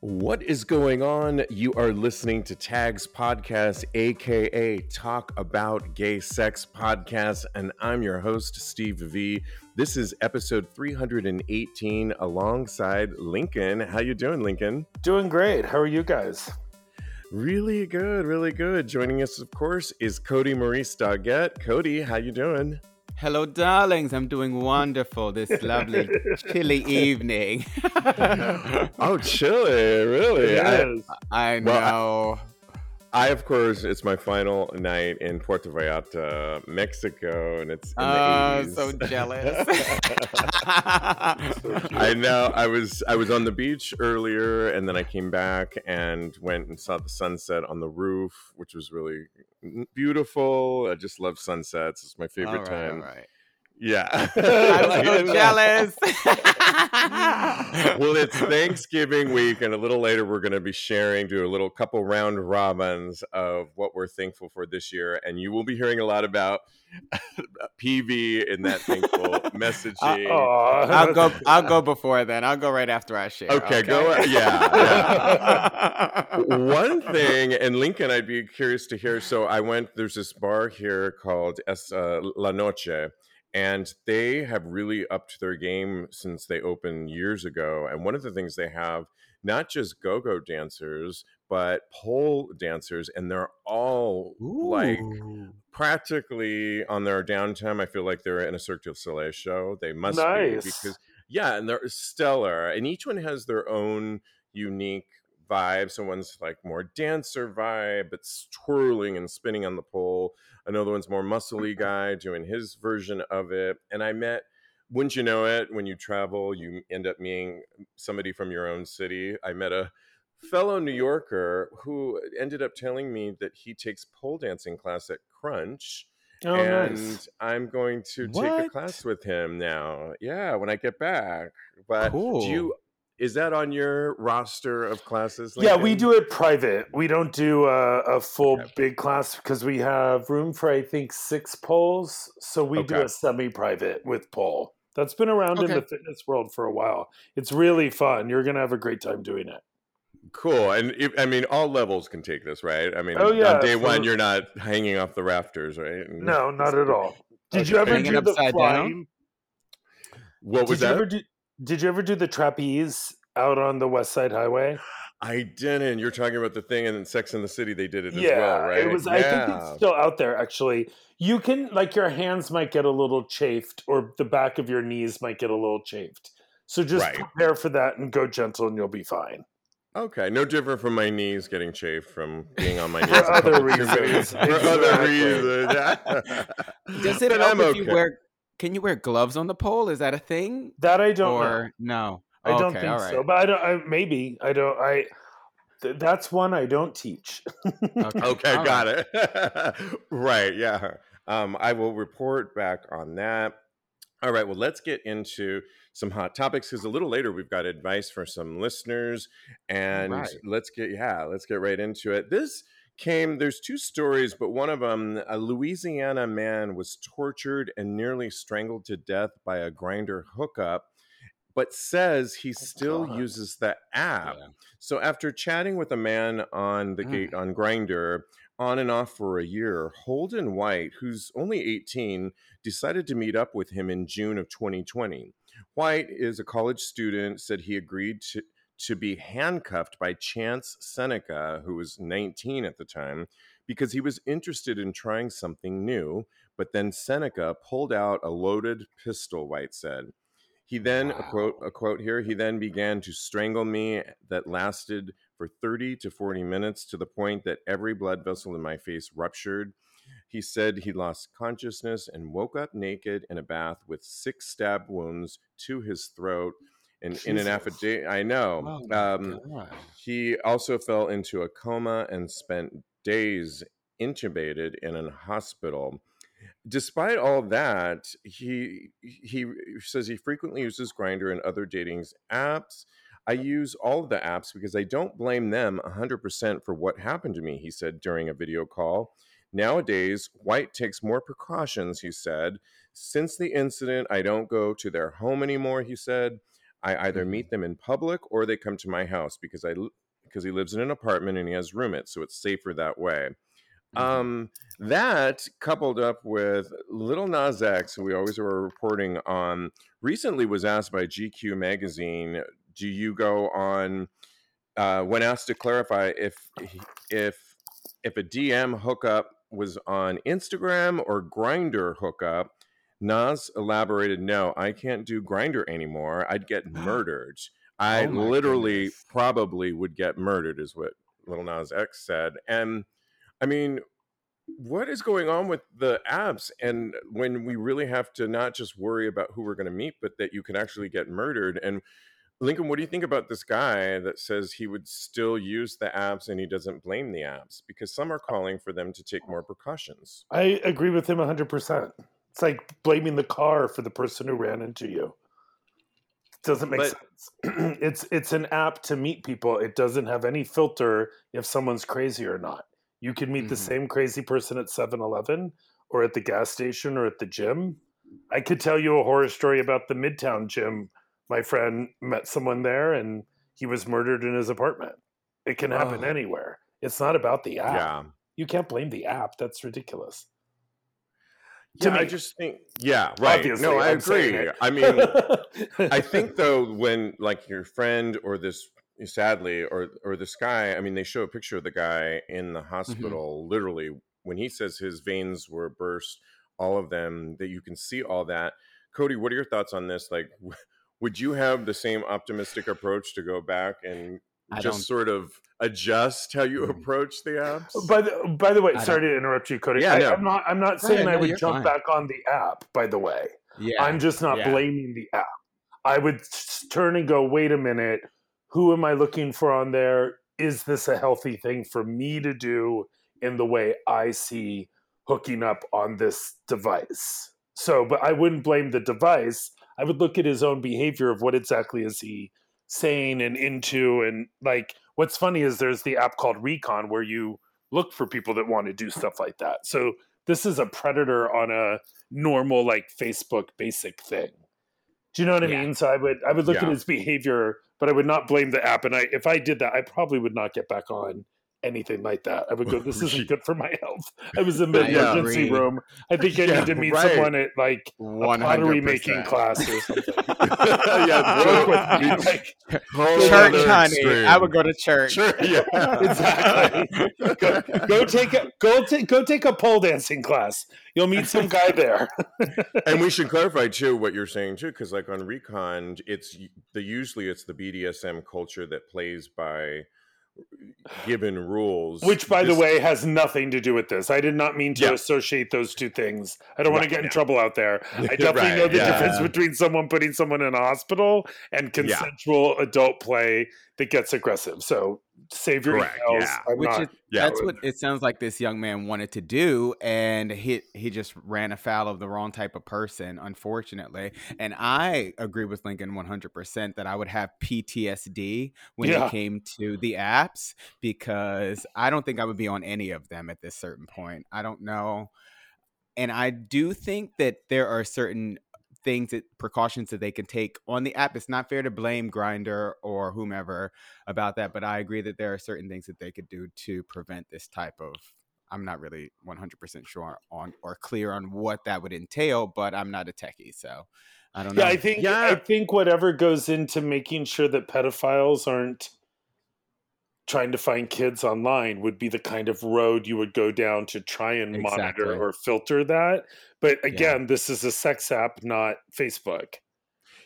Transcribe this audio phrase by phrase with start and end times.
[0.00, 1.42] What is going on?
[1.50, 8.20] You are listening to Tags Podcast, aka Talk About Gay Sex Podcast, and I'm your
[8.20, 9.42] host, Steve V.
[9.74, 13.80] This is episode 318 alongside Lincoln.
[13.80, 14.86] How you doing, Lincoln?
[15.02, 15.64] Doing great.
[15.64, 16.48] How are you guys?
[17.32, 18.86] Really good, really good.
[18.86, 21.58] Joining us, of course, is Cody Maurice Doggett.
[21.60, 22.78] Cody, how you doing?
[23.20, 24.12] Hello, darlings.
[24.12, 26.08] I'm doing wonderful this lovely,
[26.52, 27.64] chilly evening.
[28.96, 30.52] oh, chilly, really?
[30.52, 31.72] It I, I know.
[31.72, 32.57] Well, I,
[33.12, 38.18] of course, it's my final night in Puerto Vallarta, Mexico, and it's in oh, the
[38.18, 38.74] ah, 80s.
[38.74, 39.66] so jealous.
[41.92, 42.52] I know.
[42.54, 46.68] I was I was on the beach earlier, and then I came back and went
[46.68, 49.26] and saw the sunset on the roof, which was really
[49.94, 50.88] beautiful.
[50.90, 52.04] I just love sunsets.
[52.04, 53.04] It's my favorite all time.
[53.80, 54.30] Right, All right.
[54.36, 54.36] Yeah.
[54.36, 55.96] I'm so jealous.
[57.98, 61.48] well, it's Thanksgiving week, and a little later we're going to be sharing, do a
[61.48, 65.76] little couple round robins of what we're thankful for this year, and you will be
[65.76, 66.60] hearing a lot about
[67.82, 70.28] PV in that thankful messaging.
[70.30, 70.86] Uh.
[70.92, 71.32] I'll go.
[71.46, 72.44] I'll go before then.
[72.44, 73.50] I'll go right after I share.
[73.50, 74.16] Okay, Okay, go.
[74.22, 74.68] Yeah.
[74.74, 76.38] yeah.
[76.38, 79.20] One thing, and Lincoln, I'd be curious to hear.
[79.20, 79.94] So I went.
[79.96, 83.10] There's this bar here called Es, uh, La Noche,
[83.54, 87.88] and they have really upped their game since they opened years ago.
[87.90, 89.06] And one of the things they have,
[89.42, 94.98] not just go-go dancers, but pole dancers, and they're all like
[95.72, 97.80] practically on their downtime.
[97.80, 99.76] I feel like they're in a Cirque du Soleil show.
[99.80, 100.64] They must Nice.
[100.64, 104.20] be because yeah, and they're stellar, and each one has their own
[104.52, 105.08] unique
[105.50, 105.90] vibe.
[105.90, 110.34] Someone's like more dancer vibe, but twirling and spinning on the pole.
[110.66, 111.80] Another one's more muscly mm-hmm.
[111.80, 113.78] guy doing his version of it.
[113.90, 114.42] And I met,
[114.90, 117.62] wouldn't you know it, when you travel, you end up meeting
[117.96, 119.36] somebody from your own city.
[119.44, 119.90] I met a
[120.50, 125.18] fellow New Yorker who ended up telling me that he takes pole dancing class at
[125.40, 126.06] Crunch.
[126.44, 127.28] Oh, and nice.
[127.40, 130.12] I'm going to take a class with him now.
[130.20, 131.48] Yeah, when I get back.
[131.88, 132.42] But Cool.
[132.42, 132.74] do you
[133.18, 135.54] is that on your roster of classes?
[135.56, 136.86] Yeah, we do it private.
[136.92, 138.72] We don't do a, a full Okay.
[138.76, 142.32] big class because we have room for I think six poles.
[142.40, 144.74] So we do a semi-private with pole.
[144.94, 147.08] That's been around in the fitness world for a while.
[147.36, 148.28] It's really fun.
[148.28, 149.60] You're gonna have a great time doing it.
[150.32, 150.72] Cool.
[150.72, 152.94] And if, I mean, all levels can take this, right?
[152.96, 156.06] I mean, Oh, yeah, on day one, you're not hanging off the rafters, right?
[156.08, 157.16] And- No, not at all.
[157.50, 158.52] Did you ever do the upside down?
[158.52, 159.06] flying?
[160.42, 161.24] What was did you that?
[161.60, 161.74] Ever do?
[161.74, 164.78] Did you ever do the trapeze out on the West Side Highway?
[165.20, 165.98] I didn't.
[165.98, 167.74] You're talking about the thing in Sex in the City.
[167.74, 168.78] They did it as yeah, well, right?
[168.78, 169.06] it was.
[169.06, 170.36] I think it's still out there.
[170.36, 174.68] Actually, you can like your hands might get a little chafed, or the back of
[174.70, 176.30] your knees might get a little chafed.
[176.66, 177.14] So just Right.
[177.16, 179.44] prepare for that and go gentle, and you'll be fine.
[179.96, 183.10] Okay, no different from my knees getting chafed from being on my knees.
[183.10, 184.30] For other reasons.
[184.30, 185.72] For other reasons.
[187.02, 188.20] Does it But help I'm if you wear?
[188.58, 189.88] Can you wear gloves on the pole?
[189.88, 190.72] Is that a thing?
[190.80, 191.68] That I don't know.
[191.78, 192.22] no?
[192.44, 193.10] I don't think all right.
[193.10, 193.60] so, but I don't.
[193.60, 194.78] I, maybe I don't.
[194.78, 195.06] I.
[195.82, 197.42] Th- that's one I don't teach.
[197.66, 199.06] Okay, Okay, all got it.
[200.10, 200.94] right, yeah.
[201.28, 203.54] Um, I will report back on that.
[204.22, 205.60] All right, well, let's get into
[205.92, 209.28] some hot topics because a little later we've got advice for some listeners,
[209.68, 210.28] and right.
[210.44, 212.30] let's get yeah, let's get right into it.
[212.30, 212.64] This
[212.98, 213.38] came.
[213.38, 218.84] There's two stories, but one of them, a Louisiana man was tortured and nearly strangled
[218.86, 220.86] to death by a Grindr hookup,
[221.54, 223.18] but says he still God.
[223.18, 224.36] uses the app.
[224.38, 224.46] Yeah.
[224.78, 227.10] So after chatting with a man on the Mm.
[227.10, 228.22] gate on Grindr
[228.60, 232.32] on and off for a year, Holden White, who's only 18,
[232.64, 235.32] decided to meet up with him in June of 2020.
[235.74, 238.42] White is a college student, said he agreed to
[238.78, 243.26] to be handcuffed by Chance Seneca, who was 19 at the time,
[243.66, 246.26] because he was interested in trying something new.
[246.56, 250.06] But then Seneca pulled out a loaded pistol, White said.
[250.64, 255.14] He then, a quote, a quote here, he then began to strangle me that lasted
[255.36, 259.10] for 30 to 40 minutes to the point that every blood vessel in my face
[259.14, 259.72] ruptured.
[260.28, 264.82] He said he lost consciousness and woke up naked in a bath with six stab
[264.88, 266.54] wounds to his throat.
[267.02, 268.80] And in an affidavit, I know.
[268.90, 269.40] Oh um,
[269.96, 273.62] he also fell into a coma and spent days
[274.00, 276.00] intubated in a hospital.
[276.66, 279.46] Despite all that, he he
[279.80, 282.84] says he frequently uses Grindr and other dating apps.
[283.26, 287.34] I use all of the apps because I don't blame them 100% for what happened
[287.34, 289.12] to me, he said during a video call.
[289.52, 292.58] Nowadays, White takes more precautions, he said.
[292.94, 296.40] Since the incident, I don't go to their home anymore, he said.
[296.82, 297.28] I either Mhm.
[297.28, 299.74] meet them in public or they come to my house because I
[300.24, 303.30] because he lives in an apartment and he has roommates, so it's safer that way.
[303.96, 304.00] Mhm.
[304.00, 309.70] Um, that coupled up with Little Nas X, who we always were reporting on,
[310.02, 312.42] recently was asked by GQ magazine,
[312.74, 314.08] "Do you go on?"
[314.76, 316.36] Uh, when asked to clarify if
[317.10, 317.56] if
[318.04, 322.57] if a DM hookup was on Instagram or Grindr hookup,
[323.00, 326.26] Nas elaborated, "No, I can't do Grindr anymore.
[326.30, 327.38] I'd get oh murdered.
[327.78, 329.04] I Oh literally goodness.
[329.08, 330.94] probably would get murdered," is what
[331.26, 332.84] Little Nas X said, and
[333.40, 333.80] I mean,
[334.56, 336.50] what is going on with the apps?
[336.60, 339.94] And when we really have to not just worry about who we're going to meet,
[340.00, 341.60] but that you can actually get murdered.
[341.62, 341.82] And
[342.40, 345.90] Lincoln, what do you think about this guy that says he would still use the
[345.94, 347.62] apps and he doesn't blame the apps?
[347.66, 350.24] Because some are calling for them to take more precautions.
[350.30, 351.92] I agree with him 100%.
[352.38, 355.14] It's like blaming the car for the person who ran into you.
[356.44, 357.30] doesn't make But- sense.
[357.82, 359.58] it's it's an app to meet people.
[359.58, 362.66] It doesn't have any filter if someone's crazy or not.
[363.00, 363.58] You can meet the Mhm.
[363.58, 365.52] same crazy person at 7-Eleven
[365.90, 367.80] or at the gas station or at the gym.
[368.30, 370.90] I could tell you a horror story about the Midtown gym.
[371.28, 373.24] My friend met someone there and
[373.56, 374.94] he was murdered in his apartment.
[375.44, 376.08] It can happen Oh.
[376.08, 376.60] anywhere.
[376.82, 377.74] It's not about the app.
[377.74, 378.04] Yeah.
[378.36, 379.36] You can't blame the app.
[379.38, 380.26] That's ridiculous.
[381.80, 383.38] To Yeah, I just think, yeah, right.
[383.38, 384.50] Obviously, no, I I'm saying agree.
[384.60, 388.68] I mean, I think though when like your friend or this
[389.04, 392.52] sadly or or this guy, I mean they show a picture of the guy in
[392.52, 392.68] the mm-hmm.
[392.68, 393.90] hospital literally
[394.22, 396.20] when he says his veins were burst,
[396.58, 398.54] all of them that you can see all that.
[398.94, 400.08] Cody, what are your thoughts on this?
[400.10, 400.30] Like
[401.00, 405.30] would you have the same optimistic approach to go back and I just sort of
[405.60, 406.70] adjust how you Mm.
[406.70, 407.88] approach the apps?
[407.88, 409.82] By the by the way, I sorry to interrupt you, Cody.
[409.82, 410.10] Yeah, I, no.
[410.12, 410.44] I'm not.
[410.46, 411.62] I'm not saying ahead, I no, would jump fine.
[411.64, 412.64] back on the app.
[412.72, 413.28] By the way,
[413.58, 413.82] Yeah.
[413.82, 414.50] I'm just not yeah.
[414.50, 415.26] blaming the app.
[415.84, 416.22] I would
[416.70, 418.00] turn and go, wait a minute.
[418.50, 420.18] Who am I looking for on there?
[420.38, 422.86] Is this a healthy thing for me to do
[423.22, 424.68] in the way I see
[425.06, 427.30] hooking up on this device?
[427.54, 429.50] So, but I wouldn't blame the device.
[429.78, 432.30] I would look at his own behavior of what exactly is he
[432.68, 434.02] saying and into.
[434.02, 437.40] And like, what's funny is there's the app called Recon where you
[437.72, 439.66] look for people that want to do stuff like that.
[439.66, 439.94] So
[440.26, 441.80] this is a predator on a
[442.10, 444.30] normal like Facebook basic thing.
[445.14, 445.62] Do you know what I Yeah.
[445.62, 445.74] mean?
[445.74, 448.64] So I would I would look at his behavior, but I would not blame the
[448.64, 448.84] app.
[448.84, 451.24] And I if I did that, I probably would not get back on
[451.62, 452.46] anything like that.
[452.50, 454.12] I would go, this isn't good for my health.
[454.36, 455.58] I was in the I emergency agree.
[455.58, 455.80] room.
[456.10, 457.10] I think I Yeah, need to meet right.
[457.12, 458.02] someone at like a
[458.38, 458.82] pottery 100%.
[458.84, 460.14] making class or something.
[461.08, 462.56] yeah, Work me, like,
[463.28, 463.96] Church, honey.
[463.96, 464.26] extreme.
[464.26, 465.12] I would go to church.
[465.12, 465.62] Sure, yeah,
[466.00, 467.08] exactly.
[467.38, 470.66] go, go take a go take go take a pole dancing class.
[470.94, 472.08] You'll meet some guy there.
[472.86, 476.36] and we should clarify too what you're saying too, because like on Recon, it's
[476.72, 479.82] the usually it's the BDSM culture that plays by
[481.06, 482.02] given rules.
[482.02, 484.10] Which, by the way, has nothing to do with this.
[484.10, 484.92] I did not mean to Yeah.
[484.92, 486.38] associate those two things.
[486.56, 487.10] I don't want to get in yeah.
[487.10, 487.80] trouble out there.
[487.96, 488.92] I definitely Right, know the yeah.
[488.92, 493.48] difference between someone putting someone in a hospital and consensual adult play
[493.78, 494.62] that gets aggressive.
[494.62, 495.00] So
[495.32, 496.20] save your Correct, emails.
[496.20, 496.38] yeah.
[496.48, 496.82] I'm Which not.
[496.82, 497.24] is Yeah.
[497.28, 501.14] that's what it sounds like this young man wanted to do, and he he just
[501.16, 504.12] ran afoul of the wrong type of person, unfortunately.
[504.38, 509.06] And I agree with Lincoln one hundred percent that I would have PTSD when Yeah.
[509.06, 513.08] it came to the apps because I don't think I would be on any of
[513.08, 514.26] them at this certain point.
[514.32, 515.10] I don't know,
[515.96, 518.38] and I do think that there are certain
[518.84, 521.16] things that precautions that they can take on the app.
[521.16, 523.72] It's not fair to blame Grindr or whomever
[524.06, 526.82] about that, but I agree that there are certain things that they could do to
[526.84, 527.94] prevent this type of.
[528.50, 532.90] I'm not really 100% sure on or clear on what that would entail, but I'm
[532.90, 533.82] not a techie, so
[534.34, 534.62] I don't know.
[534.62, 535.20] Yeah, I think Yeah.
[535.32, 538.90] I think whatever goes into making sure that pedophiles aren't
[540.28, 543.86] trying to find kids online would be the kind of road you would go down
[543.86, 546.24] to try and monitor or filter that.
[546.60, 549.54] But again, this is a sex app, not Facebook.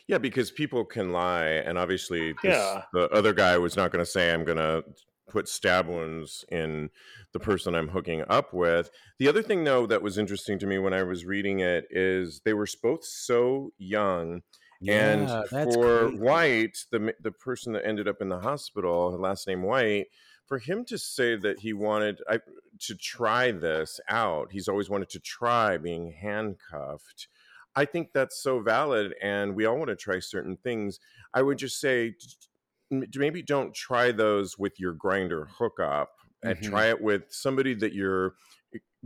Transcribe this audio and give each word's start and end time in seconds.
Yeah, 0.07 0.17
because 0.17 0.51
people 0.51 0.83
can 0.83 1.13
lie, 1.13 1.45
and 1.45 1.77
obviously, 1.77 2.33
this, 2.43 2.57
Yeah. 2.57 2.83
the 2.91 3.09
other 3.11 3.33
guy 3.33 3.57
was 3.57 3.77
not 3.77 3.91
going 3.91 4.03
to 4.03 4.11
say, 4.11 4.33
"I'm 4.33 4.43
going 4.43 4.57
to 4.57 4.83
put 5.29 5.47
stab 5.47 5.87
wounds 5.87 6.43
in 6.51 6.89
the 7.31 7.39
person 7.39 7.73
I'm 7.73 7.87
hooking 7.87 8.23
up 8.27 8.53
with." 8.53 8.91
The 9.17 9.29
other 9.29 9.41
thing, 9.41 9.63
though, 9.63 9.87
that 9.87 10.01
was 10.01 10.17
interesting 10.17 10.59
to 10.59 10.67
me 10.67 10.77
when 10.77 10.93
I 10.93 11.03
was 11.03 11.25
reading 11.25 11.61
it 11.61 11.85
is 11.89 12.41
they 12.43 12.53
were 12.53 12.67
both 12.81 13.05
so 13.05 13.71
young, 13.77 14.41
Yeah, 14.85 15.43
that's 15.51 15.77
for 15.81 16.11
crazy. 16.17 16.17
White, 16.17 16.85
the 16.91 17.15
the 17.19 17.31
person 17.31 17.73
that 17.73 17.85
ended 17.85 18.07
up 18.07 18.21
in 18.21 18.29
the 18.29 18.39
hospital, 18.39 19.11
last 19.19 19.47
name 19.47 19.63
White, 19.63 20.07
for 20.45 20.59
him 20.59 20.85
to 20.85 20.97
say 20.97 21.35
that 21.37 21.59
he 21.59 21.73
wanted 21.73 22.21
I, 22.29 22.39
to 22.79 22.95
try 22.95 23.51
this 23.51 23.99
out, 24.09 24.51
he's 24.51 24.67
always 24.67 24.89
wanted 24.89 25.09
to 25.11 25.19
try 25.19 25.77
being 25.77 26.11
handcuffed. 26.11 27.27
I 27.75 27.85
think 27.85 28.13
that's 28.13 28.41
so 28.41 28.59
valid, 28.61 29.15
and 29.21 29.55
we 29.55 29.65
all 29.65 29.77
want 29.77 29.89
to 29.89 29.95
try 29.95 30.19
certain 30.19 30.57
things. 30.57 30.99
I 31.33 31.41
would 31.41 31.57
just 31.57 31.79
say, 31.79 32.15
maybe 32.91 33.41
don't 33.41 33.73
try 33.73 34.11
those 34.11 34.57
with 34.57 34.79
your 34.79 34.93
Grindr 34.93 35.47
hookup, 35.49 36.11
and 36.43 36.61
Mhm. 36.61 36.61
try 36.61 36.87
it 36.87 37.01
with 37.01 37.31
somebody 37.31 37.73
that 37.75 37.93
you're 37.93 38.35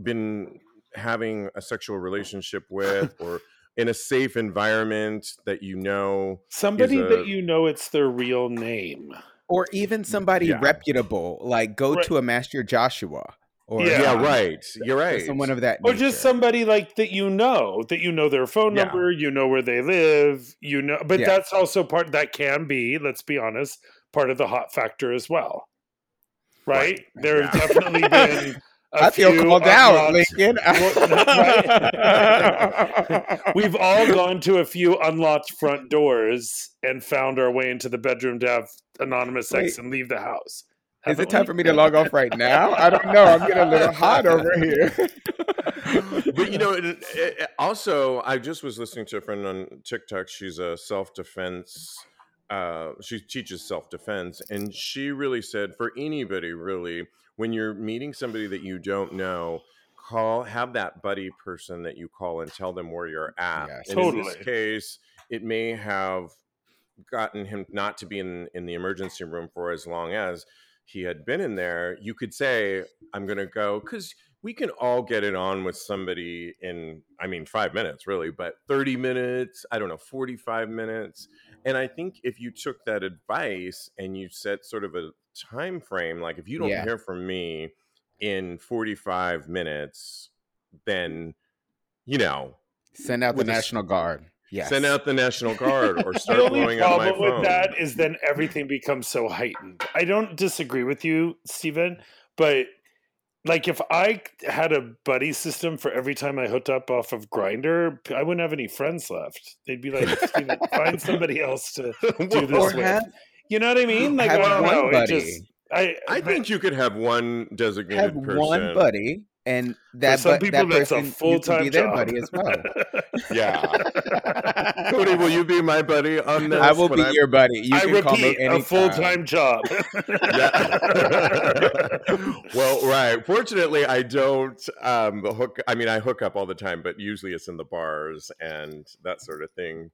been 0.02 0.60
having 0.94 1.50
a 1.54 1.62
sexual 1.62 1.98
relationship 1.98 2.64
with, 2.70 3.14
or 3.20 3.42
in 3.78 3.88
a 3.88 3.94
safe 3.94 4.36
environment 4.36 5.26
that 5.46 5.62
you 5.62 5.76
know 5.76 6.40
Somebody 6.50 6.98
a- 6.98 7.08
that 7.08 7.26
you 7.26 7.40
know 7.40 7.64
it's 7.66 7.88
their 7.88 8.08
real 8.08 8.50
name. 8.50 9.14
or 9.48 9.66
even 9.72 10.04
somebody 10.04 10.46
Yeah. 10.48 10.58
reputable, 10.60 11.38
like 11.40 11.74
go 11.76 11.94
Right. 11.94 12.04
to 12.04 12.18
a 12.18 12.22
Master 12.22 12.62
Joshua, 12.62 13.34
or 13.66 13.80
Yeah. 13.86 14.02
yeah, 14.02 14.22
right 14.22 14.62
you're 14.84 14.96
or 14.98 15.00
right 15.00 15.22
someone 15.24 15.48
of 15.50 15.62
that, 15.62 15.78
Or 15.84 15.92
nature. 15.92 16.06
just 16.06 16.20
somebody 16.20 16.66
like 16.66 16.96
that 16.96 17.12
you 17.12 17.30
know, 17.30 17.82
that 17.88 18.00
you 18.00 18.12
know 18.12 18.28
their 18.28 18.46
phone 18.46 18.76
Yeah. 18.76 18.84
number, 18.84 19.10
you 19.10 19.30
know 19.30 19.48
where 19.48 19.62
they 19.62 19.80
live, 19.80 20.54
you 20.60 20.82
know 20.82 20.98
but 21.06 21.20
Yeah. 21.20 21.26
that's 21.26 21.52
also 21.54 21.82
part 21.84 22.12
that 22.12 22.32
can 22.34 22.66
be, 22.66 22.98
let's 22.98 23.22
be 23.22 23.38
honest, 23.38 23.78
part 24.12 24.28
of 24.28 24.36
the 24.38 24.48
hot 24.48 24.74
factor 24.74 25.12
as 25.12 25.30
well. 25.30 25.68
Right? 26.66 26.98
Right. 26.98 27.06
There's 27.14 27.46
Yeah. 27.54 27.66
definitely 27.66 28.02
been 28.02 28.10
a 28.56 28.60
I 28.92 29.10
feel 29.10 29.32
few 29.32 29.42
called 29.44 29.64
out, 29.64 30.08
unlocked- 30.08 30.32
Lincoln. 30.38 30.58
We've 33.54 33.76
all 33.76 34.06
gone 34.06 34.40
to 34.40 34.58
a 34.58 34.64
few 34.64 34.98
unlocked 35.00 35.52
front 35.58 35.90
doors 35.90 36.70
and 36.82 37.02
found 37.04 37.38
our 37.38 37.50
way 37.50 37.70
into 37.70 37.88
the 37.88 37.98
bedroom 37.98 38.38
to 38.40 38.48
have 38.48 38.68
anonymous 39.00 39.48
sex 39.50 39.76
Wait. 39.76 39.78
and 39.78 39.90
leave 39.90 40.08
the 40.08 40.18
house. 40.20 40.64
Is 41.06 41.12
Haven't 41.16 41.28
it 41.28 41.30
time 41.30 41.40
we? 41.42 41.46
for 41.46 41.54
me 41.54 41.62
to 41.64 41.72
log 41.72 41.94
off 41.94 42.12
right 42.12 42.36
now? 42.36 42.72
I 42.72 42.90
don't 42.90 43.06
know. 43.06 43.24
I'm 43.24 43.40
getting 43.40 43.58
a 43.58 43.70
little 43.70 43.92
hot 43.92 44.26
over 44.26 44.50
here. 44.58 44.92
but 46.34 46.50
you 46.50 46.58
know, 46.58 46.72
it, 46.72 46.84
it- 46.84 47.04
it- 47.14 47.48
also, 47.58 48.20
I 48.24 48.38
just 48.38 48.62
was 48.62 48.78
listening 48.78 49.06
to 49.06 49.18
a 49.18 49.20
friend 49.20 49.46
on 49.46 49.66
TikTok. 49.84 50.28
She's 50.28 50.58
a 50.58 50.76
self 50.76 51.14
defense. 51.14 51.96
Uh, 52.50 52.92
she 53.02 53.20
teaches 53.20 53.66
self 53.66 53.90
defense, 53.90 54.40
and 54.50 54.74
she 54.74 55.10
really 55.10 55.42
said 55.42 55.74
for 55.76 55.92
anybody, 55.98 56.52
really, 56.52 57.06
when 57.38 57.52
you're 57.52 57.72
meeting 57.72 58.12
somebody 58.12 58.48
that 58.48 58.62
you 58.62 58.80
don't 58.80 59.12
know, 59.12 59.62
call 59.96 60.42
have 60.42 60.72
that 60.72 61.00
buddy 61.02 61.30
person 61.42 61.84
that 61.84 61.96
you 61.96 62.08
call 62.08 62.40
and 62.40 62.52
tell 62.52 62.72
them 62.72 62.90
where 62.90 63.06
you're 63.06 63.32
at. 63.38 63.68
Yes. 63.68 63.90
and 63.90 64.00
in 64.00 64.24
this 64.24 64.36
case, 64.36 64.98
it 65.30 65.44
may 65.44 65.70
have 65.70 66.30
gotten 67.08 67.44
him 67.44 67.64
not 67.70 67.96
to 67.98 68.06
be 68.06 68.18
in 68.18 68.48
in 68.54 68.66
the 68.66 68.74
emergency 68.74 69.22
room 69.22 69.48
for 69.54 69.70
as 69.70 69.86
long 69.86 70.12
as 70.14 70.46
he 70.84 71.02
had 71.02 71.24
been 71.24 71.40
in 71.40 71.54
there. 71.54 71.96
You 72.00 72.12
could 72.12 72.34
say, 72.34 72.82
"I'm 73.14 73.24
going 73.24 73.38
to 73.38 73.46
go," 73.46 73.78
because 73.78 74.16
we 74.42 74.54
can 74.54 74.70
all 74.70 75.02
get 75.02 75.24
it 75.24 75.34
on 75.34 75.64
with 75.64 75.76
somebody 75.76 76.54
in 76.60 77.02
i 77.20 77.26
mean 77.26 77.44
five 77.44 77.74
minutes 77.74 78.06
really 78.06 78.30
but 78.30 78.54
30 78.68 78.96
minutes 78.96 79.66
i 79.72 79.78
don't 79.78 79.88
know 79.88 79.96
45 79.96 80.68
minutes 80.68 81.28
and 81.64 81.76
i 81.76 81.86
think 81.86 82.20
if 82.22 82.40
you 82.40 82.50
took 82.50 82.84
that 82.84 83.02
advice 83.02 83.90
and 83.98 84.16
you 84.16 84.28
set 84.30 84.64
sort 84.64 84.84
of 84.84 84.94
a 84.94 85.10
time 85.36 85.80
frame 85.80 86.20
like 86.20 86.38
if 86.38 86.48
you 86.48 86.58
don't 86.58 86.68
Yeah. 86.68 86.84
hear 86.84 86.98
from 86.98 87.26
me 87.26 87.70
in 88.20 88.58
45 88.58 89.48
minutes 89.48 90.30
then 90.84 91.34
you 92.06 92.18
know 92.18 92.56
Send 92.94 93.22
out 93.22 93.34
the 93.34 93.38
With 93.38 93.48
a 93.48 93.52
s- 93.52 93.56
National 93.58 93.82
Guard. 93.84 94.24
Yes. 94.50 94.70
send 94.70 94.84
out 94.86 95.04
the 95.04 95.12
national 95.12 95.54
guard 95.54 95.98
or 96.04 96.12
The 96.14 96.18
start 96.20 96.40
only 96.40 96.60
blowing 96.60 96.80
up 96.80 96.96
my 96.96 97.10
problem 97.10 97.34
with 97.36 97.44
that 97.44 97.78
is 97.78 97.94
then 97.96 98.16
everything 98.26 98.66
becomes 98.66 99.06
so 99.06 99.28
heightened. 99.28 99.84
I 99.94 100.04
don't 100.04 100.34
disagree 100.36 100.84
with 100.84 101.04
you, 101.04 101.36
Stephen, 101.46 101.98
but 102.36 102.66
like 103.48 103.66
if 103.68 103.80
I 103.90 104.20
had 104.46 104.72
a 104.72 104.82
buddy 105.04 105.32
system 105.32 105.76
for 105.78 105.90
every 105.90 106.14
time 106.14 106.38
I 106.38 106.46
hooked 106.48 106.68
up 106.70 106.90
off 106.90 107.12
of 107.12 107.28
Grindr, 107.30 107.98
I 108.12 108.22
wouldn't 108.22 108.40
have 108.42 108.52
any 108.52 108.68
friends 108.68 109.10
left. 109.10 109.56
They'd 109.66 109.80
be 109.82 109.90
like, 109.90 110.08
Steven, 110.28 110.58
find 110.70 111.00
somebody 111.08 111.40
else 111.42 111.72
to 111.74 111.92
do 112.02 112.46
this 112.46 112.50
Or 112.52 112.66
with. 112.76 112.84
have, 112.84 113.04
You 113.48 113.58
know 113.58 113.68
what 113.68 113.78
I 113.78 113.86
mean? 113.86 114.16
Like 114.16 114.30
have 114.30 114.40
I 114.40 114.48
don't 114.48 114.62
one 114.62 114.74
know. 114.74 114.88
It 114.88 114.92
buddy. 114.92 115.20
just 115.20 115.42
I 115.72 115.96
i 116.08 116.20
but 116.20 116.24
think 116.24 116.48
you 116.48 116.58
could 116.58 116.72
have 116.74 116.94
one 116.96 117.48
designated 117.54 118.14
have 118.14 118.22
person 118.22 118.38
one 118.38 118.74
buddy, 118.74 119.22
and 119.48 119.74
for 119.74 119.98
that, 119.98 120.20
some 120.20 120.32
but, 120.32 120.40
people 120.42 120.66
that 120.66 120.68
that's 120.68 120.90
person 120.90 121.06
a 121.06 121.10
full-time 121.10 121.64
be 121.64 121.70
their 121.70 121.84
job. 121.84 121.94
buddy 121.94 122.18
as 122.18 122.30
well. 122.32 122.62
yeah 123.32 124.68
cody 124.90 125.14
will 125.14 125.28
you 125.30 125.44
be 125.44 125.60
my 125.62 125.82
buddy 125.82 126.20
on 126.20 126.48
this 126.48 126.60
I 126.60 126.72
will 126.72 126.88
be 126.88 127.02
I'm- 127.02 127.14
your 127.14 127.26
buddy. 127.26 127.60
You 127.60 127.76
I 127.76 127.80
can 127.80 128.02
call 128.02 128.16
me 128.16 128.36
repeat, 128.36 128.46
a 128.46 128.60
full 128.60 128.88
time 128.90 129.24
job. 129.24 129.60
yeah. 130.08 130.78
well, 132.54 132.86
right. 132.86 133.24
Fortunately, 133.24 133.84
I 133.86 134.02
don't 134.02 134.68
um, 134.82 135.22
hook. 135.24 135.58
I 135.66 135.74
mean, 135.74 135.88
I 135.88 136.00
hook 136.00 136.22
up 136.22 136.36
all 136.36 136.46
the 136.46 136.54
time, 136.54 136.82
but 136.82 136.98
usually 136.98 137.32
it's 137.32 137.48
in 137.48 137.56
the 137.56 137.64
bars 137.64 138.30
and 138.40 138.86
that 139.04 139.20
sort 139.20 139.42
of 139.42 139.50
thing. 139.52 139.90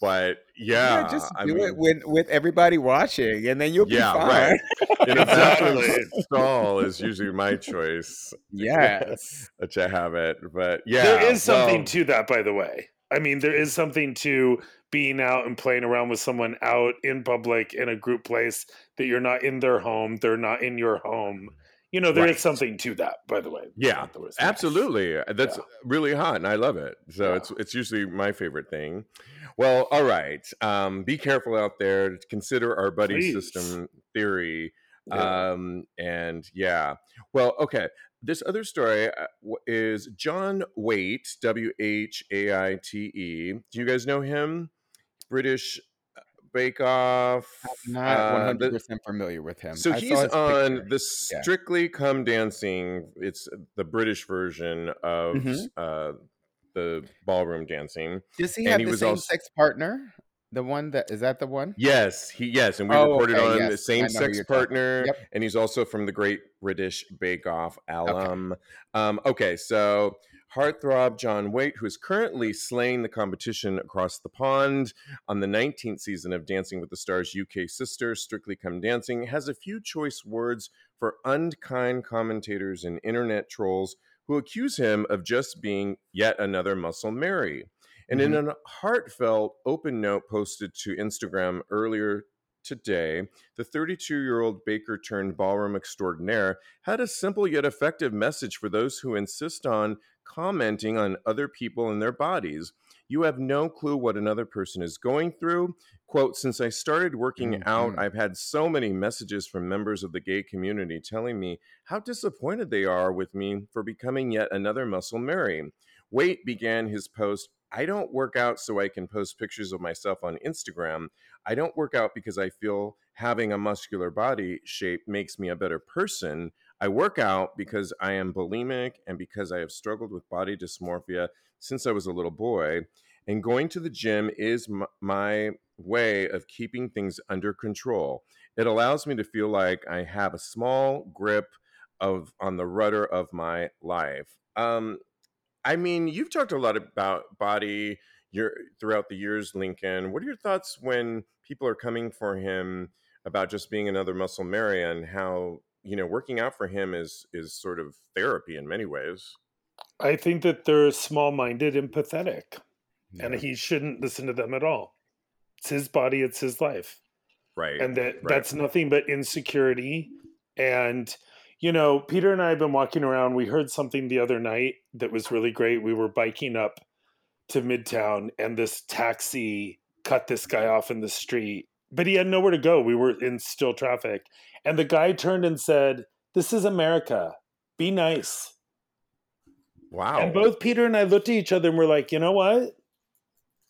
But 0.00 0.38
yeah, 0.56 1.08
just 1.10 1.32
I 1.36 1.44
do 1.44 1.54
mean, 1.54 1.64
it 1.68 1.76
with 1.76 2.02
with 2.04 2.28
everybody 2.28 2.78
watching, 2.78 3.48
and 3.48 3.60
then 3.60 3.74
you'll 3.74 3.86
be 3.86 3.96
Yeah, 3.96 4.12
fine. 4.12 4.28
right. 4.28 4.60
in 5.08 5.18
a 5.18 5.26
bathroom 5.26 5.78
Exactly. 5.78 6.22
stall 6.22 6.78
is 6.80 7.00
usually 7.00 7.32
my 7.32 7.56
choice 7.56 8.32
Yes. 8.52 9.50
to 9.72 9.88
have 9.88 10.14
it. 10.14 10.36
But 10.52 10.82
yeah, 10.86 11.02
there 11.02 11.32
is 11.32 11.42
something 11.42 11.78
well, 11.78 11.84
to 11.86 12.04
that, 12.04 12.26
by 12.28 12.42
the 12.42 12.52
way. 12.52 12.88
I 13.10 13.18
mean, 13.18 13.40
there 13.40 13.54
is 13.54 13.72
something 13.72 14.14
to 14.16 14.58
being 14.90 15.20
out 15.20 15.46
and 15.46 15.56
playing 15.58 15.84
around 15.84 16.10
with 16.10 16.20
someone 16.20 16.56
out 16.62 16.94
in 17.02 17.24
public 17.24 17.74
in 17.74 17.88
a 17.88 17.96
group 17.96 18.24
place 18.24 18.66
that 18.98 19.06
you're 19.06 19.20
not 19.20 19.42
in 19.42 19.60
their 19.60 19.80
home, 19.80 20.16
they're 20.16 20.36
not 20.36 20.62
in 20.62 20.78
your 20.78 20.98
home. 20.98 21.48
You 21.90 22.00
know, 22.02 22.12
there 22.12 22.24
is 22.26 22.32
Right. 22.32 22.38
something 22.38 22.76
to 22.78 22.94
that, 22.96 23.18
by 23.28 23.40
the 23.40 23.50
way. 23.50 23.62
Yeah, 23.76 24.06
the. 24.12 24.30
Absolutely. 24.38 25.14
That's 25.34 25.56
Yeah. 25.56 25.62
really 25.84 26.12
hot 26.14 26.36
and 26.36 26.46
I 26.46 26.56
love 26.56 26.76
it. 26.76 26.96
So 27.10 27.30
Yeah. 27.30 27.36
it's 27.36 27.50
it's 27.52 27.74
usually 27.74 28.04
my 28.06 28.32
favorite 28.32 28.68
thing. 28.68 29.06
Well, 29.56 29.88
all 29.90 30.04
right. 30.04 30.46
Um, 30.60 31.02
be 31.04 31.16
careful 31.16 31.56
out 31.56 31.78
there. 31.78 32.18
Consider 32.30 32.76
our 32.76 32.90
buddy 32.90 33.14
Please. 33.16 33.32
system 33.52 33.88
theory. 34.14 34.74
Yeah. 35.06 35.50
Um, 35.52 35.84
and 35.98 36.44
yeah. 36.54 36.96
Well, 37.32 37.54
okay. 37.58 37.88
This 38.22 38.42
other 38.44 38.64
story 38.64 39.06
uh, 39.10 39.26
is 39.66 40.08
John 40.14 40.64
Whaite, 40.76 41.38
W 41.40 41.70
H 41.80 42.22
A 42.30 42.52
I 42.52 42.78
T 42.82 43.06
E. 43.14 43.52
Do 43.52 43.78
you 43.80 43.86
guys 43.86 44.06
know 44.06 44.20
him? 44.20 44.70
British 45.30 45.80
Bake 46.52 46.80
Off. 46.80 47.46
Not 47.86 48.18
uh, 48.18 48.32
one 48.32 48.42
hundred 48.42 48.72
percent 48.72 49.00
familiar 49.04 49.42
with 49.42 49.60
him. 49.60 49.76
so 49.76 49.92
I 49.92 49.98
he's 50.00 50.12
on 50.12 50.76
picture. 50.78 50.88
the 50.88 51.00
Yeah. 51.32 51.40
Strictly 51.42 51.88
Come 51.88 52.24
Dancing. 52.24 53.08
It's 53.16 53.48
the 53.76 53.84
British 53.84 54.26
version 54.26 54.90
of 55.02 55.36
Mhm. 55.36 55.68
uh, 55.76 56.12
the 56.74 57.04
ballroom 57.26 57.66
dancing. 57.66 58.20
Does 58.38 58.54
he 58.54 58.64
and 58.64 58.72
have 58.72 58.78
he 58.80 58.84
the 58.84 58.90
was 58.92 59.00
same 59.00 59.08
also- 59.10 59.26
sex 59.32 59.48
partner? 59.56 60.14
The 60.50 60.62
one 60.62 60.92
that 60.92 61.10
is 61.10 61.20
that 61.20 61.40
the 61.40 61.46
one? 61.46 61.74
Yes, 61.76 62.30
he 62.30 62.46
yes, 62.46 62.80
and 62.80 62.88
we 62.88 62.96
Oh, 62.96 63.10
reported 63.10 63.36
okay, 63.36 63.46
on 63.46 63.56
yes. 63.58 63.70
the 63.72 63.76
same 63.76 64.08
sex 64.08 64.42
partner, 64.44 65.02
Yep. 65.04 65.16
and 65.32 65.42
he's 65.42 65.54
also 65.54 65.84
from 65.84 66.06
the 66.06 66.12
Great 66.12 66.40
British 66.62 67.04
Bake 67.20 67.46
Off 67.46 67.78
alum. 67.86 68.54
Um, 68.94 69.20
okay, 69.26 69.56
so 69.56 70.16
heartthrob 70.54 71.18
John 71.18 71.52
Whaite, 71.52 71.76
who 71.76 71.86
is 71.86 71.96
currently 71.96 72.52
slaying 72.52 73.02
the 73.02 73.08
competition 73.08 73.78
across 73.78 74.18
the 74.18 74.28
pond 74.28 74.94
on 75.26 75.40
the 75.40 75.46
19th 75.46 76.00
season 76.00 76.32
of 76.32 76.46
Dancing 76.46 76.80
with 76.80 76.90
the 76.90 76.96
Stars 76.96 77.36
UK 77.38 77.68
sister, 77.68 78.14
Strictly 78.14 78.56
Come 78.56 78.80
Dancing, 78.80 79.26
has 79.26 79.48
a 79.48 79.54
few 79.54 79.80
choice 79.80 80.22
words 80.24 80.70
for 80.98 81.16
unkind 81.24 82.04
commentators 82.04 82.84
and 82.84 83.00
internet 83.04 83.50
trolls 83.50 83.96
who 84.26 84.36
accuse 84.36 84.76
him 84.76 85.06
of 85.10 85.24
just 85.24 85.60
being 85.60 85.96
yet 86.12 86.38
another 86.38 86.76
muscle 86.76 87.10
Mary. 87.10 87.64
And 88.08 88.20
in 88.20 88.32
mm-hmm. 88.32 88.48
a 88.48 88.54
heartfelt 88.66 89.56
open 89.66 90.00
note 90.00 90.22
posted 90.30 90.74
to 90.82 90.96
Instagram 90.96 91.60
earlier 91.70 92.24
today, 92.64 93.28
the 93.56 93.64
32 93.64 94.16
year 94.16 94.40
old 94.40 94.64
baker 94.64 94.98
turned 94.98 95.36
ballroom 95.36 95.76
extraordinaire 95.76 96.58
had 96.82 97.00
a 97.00 97.06
simple 97.06 97.46
yet 97.46 97.64
effective 97.64 98.12
message 98.12 98.56
for 98.56 98.68
those 98.68 98.98
who 98.98 99.14
insist 99.14 99.66
on 99.66 99.96
commenting 100.28 100.96
on 100.98 101.16
other 101.26 101.48
people 101.48 101.90
and 101.90 102.00
their 102.00 102.12
bodies. 102.12 102.72
You 103.08 103.22
have 103.22 103.38
no 103.38 103.68
clue 103.68 103.96
what 103.96 104.16
another 104.16 104.44
person 104.44 104.82
is 104.82 104.98
going 104.98 105.32
through. 105.32 105.74
Quote, 106.06 106.36
since 106.36 106.60
I 106.60 106.68
started 106.68 107.14
working 107.14 107.62
out, 107.64 107.94
Mhm. 107.94 107.98
I've 107.98 108.14
had 108.14 108.36
so 108.36 108.68
many 108.68 108.92
messages 108.92 109.46
from 109.46 109.68
members 109.68 110.04
of 110.04 110.12
the 110.12 110.20
gay 110.20 110.42
community 110.42 111.00
telling 111.00 111.40
me 111.40 111.58
how 111.84 112.00
disappointed 112.00 112.70
they 112.70 112.84
are 112.84 113.12
with 113.12 113.34
me 113.34 113.66
for 113.72 113.82
becoming 113.82 114.30
yet 114.30 114.48
another 114.52 114.84
muscle 114.86 115.18
Mary. 115.18 115.72
Whaite 116.12 116.44
began 116.44 116.88
his 116.88 117.08
post 117.08 117.48
I 117.70 117.84
don't 117.84 118.14
work 118.14 118.34
out 118.34 118.58
so 118.58 118.80
I 118.80 118.88
can 118.88 119.06
post 119.08 119.38
pictures 119.38 119.72
of 119.72 119.80
myself 119.82 120.24
on 120.24 120.38
Instagram. 120.38 121.08
I 121.44 121.54
don't 121.54 121.76
work 121.76 121.94
out 121.94 122.14
because 122.14 122.38
I 122.38 122.48
feel 122.48 122.96
having 123.12 123.52
a 123.52 123.58
muscular 123.58 124.10
body 124.10 124.60
shape 124.64 125.02
makes 125.06 125.38
me 125.38 125.48
a 125.50 125.56
better 125.56 125.78
person. 125.78 126.52
I 126.80 126.88
work 126.88 127.18
out 127.18 127.56
because 127.56 127.92
I 128.00 128.12
am 128.12 128.32
bulimic 128.32 128.92
and 129.06 129.18
because 129.18 129.50
I 129.50 129.58
have 129.58 129.72
struggled 129.72 130.12
with 130.12 130.28
body 130.28 130.56
dysmorphia 130.56 131.28
since 131.58 131.86
I 131.86 131.92
was 131.92 132.06
a 132.06 132.12
little 132.12 132.30
boy. 132.30 132.82
And 133.26 133.42
going 133.42 133.68
to 133.70 133.80
the 133.80 133.90
gym 133.90 134.30
is 134.38 134.68
m- 134.68 134.86
my 135.00 135.50
way 135.76 136.28
of 136.28 136.46
keeping 136.48 136.88
things 136.88 137.20
under 137.28 137.52
control. 137.52 138.22
It 138.56 138.66
allows 138.66 139.06
me 139.06 139.14
to 139.16 139.24
feel 139.24 139.48
like 139.48 139.84
I 139.90 140.04
have 140.04 140.34
a 140.34 140.38
small 140.38 141.10
grip 141.14 141.46
of 142.00 142.32
on 142.40 142.56
the 142.56 142.66
rudder 142.66 143.04
of 143.04 143.32
my 143.32 143.70
life. 143.82 144.28
Um, 144.56 144.98
I 145.64 145.76
mean, 145.76 146.08
you've 146.08 146.32
talked 146.32 146.52
a 146.52 146.58
lot 146.58 146.76
about 146.76 147.38
body 147.38 147.98
your 148.30 148.52
throughout 148.80 149.08
the 149.08 149.16
years, 149.16 149.52
Lincoln. 149.54 150.12
What 150.12 150.22
are 150.22 150.26
your 150.26 150.36
thoughts 150.36 150.78
when 150.80 151.24
people 151.46 151.66
are 151.66 151.74
coming 151.74 152.10
for 152.10 152.36
him 152.36 152.90
about 153.24 153.50
just 153.50 153.70
being 153.70 153.88
another 153.88 154.14
muscle 154.14 154.44
Mary 154.44 154.82
and 154.82 155.06
how 155.06 155.60
you 155.88 155.96
know 155.96 156.06
working 156.06 156.38
out 156.38 156.56
for 156.56 156.68
him 156.68 156.94
is 156.94 157.26
is 157.32 157.54
sort 157.54 157.80
of 157.80 157.96
therapy 158.14 158.56
in 158.56 158.68
many 158.68 158.84
ways? 158.84 159.36
I 160.00 160.16
think 160.16 160.42
that 160.42 160.64
they're 160.64 160.90
small 160.90 161.32
minded 161.32 161.74
and 161.76 161.90
pathetic. 161.90 162.58
and 163.20 163.34
he 163.34 163.54
shouldn't 163.54 164.00
listen 164.02 164.26
to 164.26 164.32
them 164.34 164.52
at 164.52 164.62
all. 164.62 164.94
It's 165.58 165.70
his 165.70 165.88
body, 165.88 166.20
it's 166.20 166.40
his 166.40 166.60
life. 166.60 167.00
right. 167.56 167.80
and 167.80 167.96
that 167.96 168.16
right. 168.16 168.28
that's 168.28 168.52
nothing 168.52 168.88
but 168.90 169.08
insecurity 169.08 170.10
and 170.56 171.16
you 171.60 171.72
know 171.72 171.98
peter 172.00 172.32
and 172.32 172.42
i 172.42 172.50
have 172.50 172.58
been 172.58 172.72
walking 172.72 173.02
around 173.02 173.34
we 173.34 173.46
heard 173.46 173.70
something 173.70 174.06
the 174.08 174.18
other 174.18 174.38
night 174.38 174.74
that 174.94 175.10
was 175.12 175.30
really 175.30 175.50
great 175.50 175.82
we 175.82 175.94
were 175.94 176.08
biking 176.08 176.54
up 176.56 176.78
to 177.48 177.62
midtown 177.62 178.28
and 178.38 178.56
this 178.56 178.82
taxi 178.88 179.80
cut 180.04 180.26
this 180.26 180.46
guy 180.46 180.66
off 180.66 180.90
in 180.90 181.00
the 181.00 181.08
street 181.08 181.66
but 181.90 182.06
he 182.06 182.14
had 182.14 182.26
nowhere 182.26 182.50
to 182.50 182.58
go. 182.58 182.80
We 182.80 182.94
were 182.94 183.18
in 183.22 183.38
still 183.38 183.74
traffic. 183.74 184.26
And 184.64 184.78
the 184.78 184.84
guy 184.84 185.12
turned 185.12 185.44
and 185.44 185.60
said 185.60 186.04
this 186.34 186.52
is 186.52 186.64
america. 186.64 187.34
Be 187.78 187.90
nice. 187.90 188.54
Wow. 189.90 190.18
and 190.20 190.34
both 190.34 190.60
peter 190.60 190.84
and 190.84 190.94
i 190.96 191.02
looked 191.04 191.28
at 191.30 191.34
each 191.34 191.50
other 191.52 191.70
and 191.70 191.78
we're 191.78 191.86
like 191.86 192.12
you 192.12 192.18
know 192.18 192.32
what? 192.32 192.76